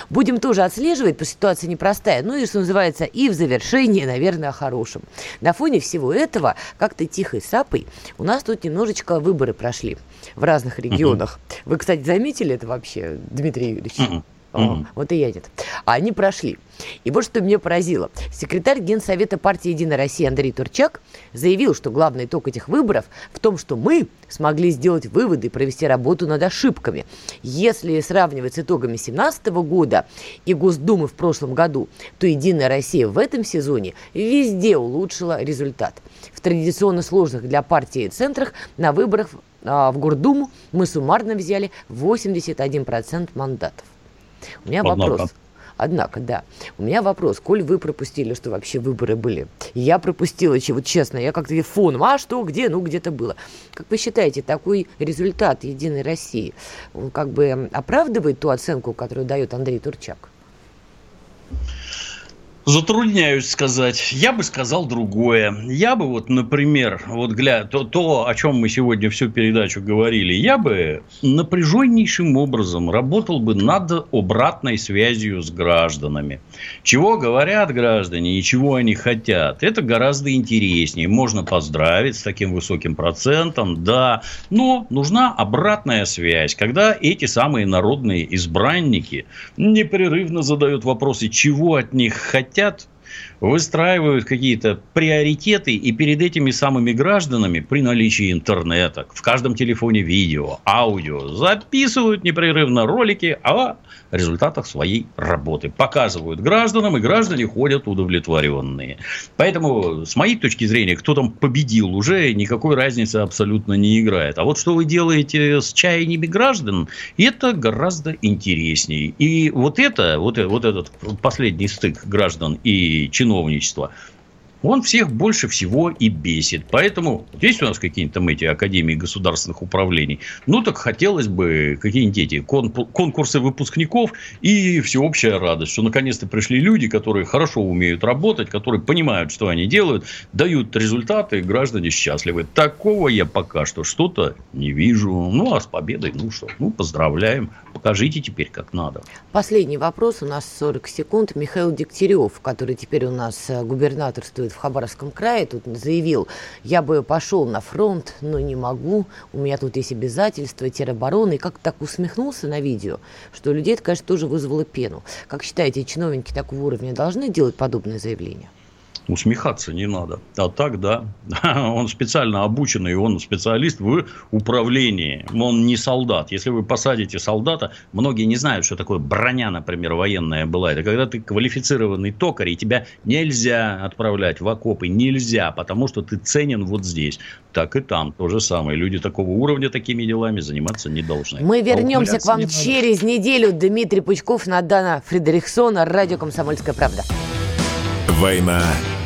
Будем 0.09 0.39
тоже 0.39 0.63
отслеживать, 0.63 1.13
потому 1.13 1.25
что 1.25 1.33
ситуация 1.33 1.69
непростая. 1.69 2.23
Ну 2.23 2.35
и, 2.35 2.45
что 2.45 2.59
называется, 2.59 3.05
и 3.05 3.29
в 3.29 3.33
завершении, 3.33 4.05
наверное, 4.05 4.49
о 4.49 4.51
хорошем. 4.51 5.01
На 5.41 5.53
фоне 5.53 5.79
всего 5.79 6.13
этого, 6.13 6.55
как-то 6.77 7.05
тихой 7.05 7.41
сапой, 7.41 7.87
у 8.17 8.23
нас 8.23 8.43
тут 8.43 8.63
немножечко 8.63 9.19
выборы 9.19 9.53
прошли 9.53 9.97
в 10.35 10.43
разных 10.43 10.79
регионах. 10.79 11.39
Вы, 11.65 11.77
кстати, 11.77 12.03
заметили 12.03 12.55
это 12.55 12.67
вообще, 12.67 13.17
Дмитрий 13.29 13.69
Юрьевич? 13.69 14.23
Mm-hmm. 14.53 14.87
вот 14.95 15.11
и 15.11 15.15
я 15.15 15.27
нет. 15.27 15.49
А 15.85 15.93
они 15.93 16.11
прошли. 16.11 16.59
И 17.03 17.11
вот 17.11 17.25
что 17.25 17.41
меня 17.41 17.59
поразило. 17.59 18.09
Секретарь 18.31 18.79
Генсовета 18.79 19.37
партии 19.37 19.69
«Единая 19.69 19.97
Россия» 19.97 20.29
Андрей 20.29 20.51
Турчак 20.51 21.01
заявил, 21.33 21.73
что 21.73 21.91
главный 21.91 22.25
итог 22.25 22.47
этих 22.47 22.67
выборов 22.67 23.05
в 23.31 23.39
том, 23.39 23.57
что 23.57 23.75
мы 23.75 24.07
смогли 24.29 24.71
сделать 24.71 25.07
выводы 25.07 25.47
и 25.47 25.49
провести 25.49 25.87
работу 25.87 26.27
над 26.27 26.41
ошибками. 26.43 27.05
Если 27.41 27.99
сравнивать 28.01 28.55
с 28.55 28.59
итогами 28.59 28.91
2017 28.91 29.47
года 29.47 30.05
и 30.45 30.53
Госдумы 30.53 31.07
в 31.07 31.13
прошлом 31.13 31.53
году, 31.53 31.89
то 32.19 32.27
«Единая 32.27 32.69
Россия» 32.69 33.07
в 33.07 33.17
этом 33.17 33.43
сезоне 33.43 33.93
везде 34.13 34.77
улучшила 34.77 35.41
результат. 35.41 35.95
В 36.33 36.41
традиционно 36.41 37.01
сложных 37.01 37.47
для 37.47 37.61
партии 37.61 38.07
центрах 38.07 38.53
на 38.77 38.91
выборах 38.91 39.29
а, 39.63 39.91
в 39.91 39.97
Гордуму 39.97 40.51
мы 40.71 40.85
суммарно 40.85 41.35
взяли 41.35 41.71
81% 41.89 43.29
мандатов. 43.35 43.85
У 44.65 44.69
меня 44.69 44.81
Однако. 44.81 45.09
вопрос. 45.09 45.33
Однако, 45.75 46.19
да, 46.19 46.43
у 46.77 46.83
меня 46.83 47.01
вопрос, 47.01 47.39
коль 47.39 47.63
вы 47.63 47.79
пропустили, 47.79 48.35
что 48.35 48.51
вообще 48.51 48.79
выборы 48.79 49.15
были, 49.15 49.47
я 49.73 49.97
пропустила, 49.97 50.55
вот 50.69 50.85
честно, 50.85 51.17
я 51.17 51.31
как-то 51.31 51.61
фоном, 51.63 52.03
а 52.03 52.19
что, 52.19 52.43
где, 52.43 52.69
ну 52.69 52.79
где-то 52.79 53.11
было. 53.11 53.35
Как 53.73 53.87
вы 53.89 53.97
считаете, 53.97 54.43
такой 54.43 54.87
результат 54.99 55.63
Единой 55.63 56.03
России, 56.03 56.53
он 56.93 57.09
как 57.09 57.29
бы 57.29 57.69
оправдывает 57.73 58.39
ту 58.39 58.49
оценку, 58.49 58.93
которую 58.93 59.25
дает 59.25 59.53
Андрей 59.53 59.79
Турчак? 59.79 60.29
Затрудняюсь 62.65 63.49
сказать. 63.49 64.13
Я 64.13 64.31
бы 64.31 64.41
сказал 64.41 64.85
другое. 64.85 65.53
Я 65.67 65.97
бы 65.97 66.07
вот, 66.07 66.29
например, 66.29 67.01
вот 67.07 67.31
гля, 67.31 67.65
то, 67.65 67.83
то, 67.83 68.25
о 68.25 68.35
чем 68.35 68.55
мы 68.55 68.69
сегодня 68.69 69.09
всю 69.09 69.29
передачу 69.29 69.81
говорили, 69.81 70.33
я 70.33 70.57
бы 70.57 71.03
напряженнейшим 71.21 72.37
образом 72.37 72.89
работал 72.89 73.41
бы 73.41 73.53
над 73.53 74.07
обратной 74.13 74.77
связью 74.77 75.41
с 75.41 75.51
гражданами. 75.51 76.39
Чего 76.83 77.17
говорят 77.17 77.73
граждане 77.73 78.39
и 78.39 78.43
чего 78.43 78.75
они 78.75 78.95
хотят, 78.95 79.61
это 79.61 79.81
гораздо 79.81 80.33
интереснее. 80.33 81.09
Можно 81.09 81.43
поздравить 81.43 82.15
с 82.15 82.23
таким 82.23 82.53
высоким 82.53 82.95
процентом, 82.95 83.83
да, 83.83 84.21
но 84.49 84.87
нужна 84.89 85.33
обратная 85.37 86.05
связь, 86.05 86.55
когда 86.55 86.95
эти 86.97 87.25
самые 87.25 87.65
народные 87.65 88.33
избранники 88.35 89.25
непрерывно 89.57 90.43
задают 90.43 90.85
вопросы, 90.85 91.27
чего 91.27 91.75
от 91.75 91.91
них 91.91 92.13
хотят, 92.13 92.52
хотят, 92.53 92.87
выстраивают 93.43 94.23
какие-то 94.23 94.79
приоритеты, 94.93 95.75
и 95.75 95.91
перед 95.91 96.21
этими 96.21 96.51
самыми 96.51 96.93
гражданами 96.93 97.59
при 97.59 97.81
наличии 97.81 98.31
интернета, 98.31 99.05
в 99.13 99.21
каждом 99.21 99.53
телефоне 99.53 100.01
видео, 100.01 100.59
аудио, 100.65 101.27
записывают 101.27 102.23
непрерывно 102.23 102.85
ролики 102.85 103.37
о 103.43 103.75
результатах 104.11 104.65
своей 104.65 105.07
работы. 105.17 105.69
Показывают 105.69 106.39
гражданам, 106.39 106.95
и 106.95 107.01
граждане 107.01 107.45
ходят 107.45 107.85
удовлетворенные. 107.85 108.99
Поэтому, 109.35 110.05
с 110.05 110.15
моей 110.15 110.37
точки 110.37 110.65
зрения, 110.65 110.95
кто 110.95 111.13
там 111.13 111.31
победил, 111.31 111.93
уже 111.93 112.33
никакой 112.33 112.75
разницы 112.75 113.17
абсолютно 113.17 113.73
не 113.73 113.99
играет. 113.99 114.37
А 114.37 114.45
вот 114.45 114.57
что 114.57 114.73
вы 114.73 114.85
делаете 114.85 115.59
с 115.59 115.73
чаяниями 115.73 116.27
граждан, 116.27 116.87
это 117.17 117.51
гораздо 117.51 118.15
интереснее. 118.21 119.13
И 119.19 119.49
вот 119.49 119.79
это, 119.79 120.17
вот, 120.19 120.37
вот 120.37 120.63
этот 120.63 120.91
последний 121.21 121.67
стык 121.67 122.05
граждан 122.05 122.57
и 122.63 123.09
чиновничества– 123.33 123.89
он 124.63 124.81
всех 124.81 125.11
больше 125.11 125.47
всего 125.47 125.89
и 125.89 126.09
бесит. 126.09 126.65
Поэтому 126.71 127.27
есть 127.39 127.61
у 127.61 127.65
нас 127.65 127.77
какие-нибудь 127.77 128.13
там 128.13 128.27
эти 128.29 128.45
академии 128.45 128.95
государственных 128.95 129.61
управлений. 129.61 130.19
Ну, 130.47 130.63
так 130.63 130.77
хотелось 130.77 131.27
бы 131.27 131.77
какие-нибудь 131.79 132.17
эти 132.17 132.39
конкурсы 132.39 133.39
выпускников 133.39 134.13
и 134.41 134.79
всеобщая 134.81 135.37
радость, 135.37 135.73
что 135.73 135.81
наконец-то 135.81 136.25
пришли 136.25 136.59
люди, 136.59 136.87
которые 136.87 137.25
хорошо 137.25 137.61
умеют 137.61 138.03
работать, 138.03 138.49
которые 138.49 138.81
понимают, 138.81 139.31
что 139.31 139.49
они 139.49 139.67
делают, 139.67 140.05
дают 140.31 140.75
результаты, 140.75 141.39
и 141.39 141.41
граждане 141.41 141.89
счастливы. 141.89 142.45
Такого 142.45 143.09
я 143.09 143.25
пока 143.25 143.65
что 143.65 143.83
что-то 143.83 144.35
не 144.53 144.71
вижу. 144.71 145.11
Ну, 145.11 145.53
а 145.53 145.61
с 145.61 145.67
победой, 145.67 146.13
ну 146.15 146.31
что, 146.31 146.47
ну, 146.59 146.71
поздравляем. 146.71 147.51
Покажите 147.73 148.21
теперь, 148.21 148.49
как 148.49 148.71
надо. 148.73 149.03
Последний 149.31 149.77
вопрос. 149.77 150.21
У 150.21 150.25
нас 150.25 150.45
40 150.59 150.87
секунд. 150.87 151.35
Михаил 151.35 151.71
Дегтярев, 151.71 152.39
который 152.41 152.75
теперь 152.75 153.05
у 153.05 153.11
нас 153.11 153.49
э, 153.49 153.63
губернаторствует 153.63 154.52
в 154.53 154.57
Хабаровском 154.57 155.11
крае, 155.11 155.45
тут 155.45 155.63
заявил, 155.65 156.27
я 156.63 156.81
бы 156.81 157.03
пошел 157.03 157.45
на 157.45 157.59
фронт, 157.59 158.13
но 158.21 158.39
не 158.39 158.55
могу, 158.55 159.05
у 159.33 159.39
меня 159.39 159.57
тут 159.57 159.75
есть 159.75 159.91
обязательства, 159.91 160.69
теробороны, 160.69 161.35
и 161.35 161.37
как 161.37 161.57
так 161.59 161.81
усмехнулся 161.81 162.47
на 162.47 162.61
видео, 162.61 162.99
что 163.33 163.51
людей 163.51 163.73
это, 163.73 163.83
конечно, 163.83 164.07
тоже 164.07 164.27
вызвало 164.27 164.63
пену. 164.63 165.03
Как 165.27 165.43
считаете, 165.43 165.83
чиновники 165.83 166.33
такого 166.33 166.61
уровня 166.65 166.93
должны 166.93 167.29
делать 167.29 167.55
подобные 167.55 167.99
заявления? 167.99 168.49
Усмехаться 169.07 169.73
не 169.73 169.87
надо. 169.87 170.19
А 170.37 170.49
так, 170.49 170.79
да, 170.79 171.05
он 171.43 171.87
специально 171.87 172.43
обученный, 172.43 172.95
он 172.95 173.19
специалист 173.19 173.79
в 173.79 174.05
управлении. 174.31 175.25
Он 175.33 175.65
не 175.65 175.77
солдат. 175.77 176.31
Если 176.31 176.49
вы 176.49 176.63
посадите 176.63 177.19
солдата, 177.19 177.71
многие 177.91 178.23
не 178.23 178.35
знают, 178.35 178.65
что 178.65 178.75
такое 178.75 178.99
броня, 178.99 179.51
например, 179.51 179.93
военная 179.93 180.45
была. 180.45 180.71
Это 180.71 180.83
когда 180.83 181.05
ты 181.05 181.19
квалифицированный 181.19 182.11
токарь, 182.11 182.49
и 182.49 182.55
тебя 182.55 182.85
нельзя 183.03 183.83
отправлять 183.83 184.41
в 184.41 184.47
окопы. 184.47 184.87
Нельзя, 184.87 185.51
потому 185.51 185.87
что 185.87 186.01
ты 186.01 186.17
ценен 186.17 186.65
вот 186.65 186.85
здесь. 186.85 187.19
Так 187.51 187.75
и 187.75 187.81
там 187.81 188.13
то 188.13 188.29
же 188.29 188.39
самое. 188.39 188.77
Люди 188.77 188.99
такого 188.99 189.29
уровня 189.29 189.69
такими 189.69 190.05
делами 190.05 190.39
заниматься 190.39 190.89
не 190.89 191.01
должны. 191.01 191.41
Мы 191.41 191.59
а 191.59 191.61
вернемся 191.61 192.19
к 192.19 192.25
вам 192.25 192.47
через 192.47 193.03
неделю. 193.03 193.51
Дмитрий 193.51 194.01
Пучков, 194.01 194.47
Надана 194.47 195.03
Фредериксона, 195.05 195.85
радио 195.85 196.17
«Комсомольская 196.17 196.73
правда». 196.73 197.03
«Война 198.19 198.61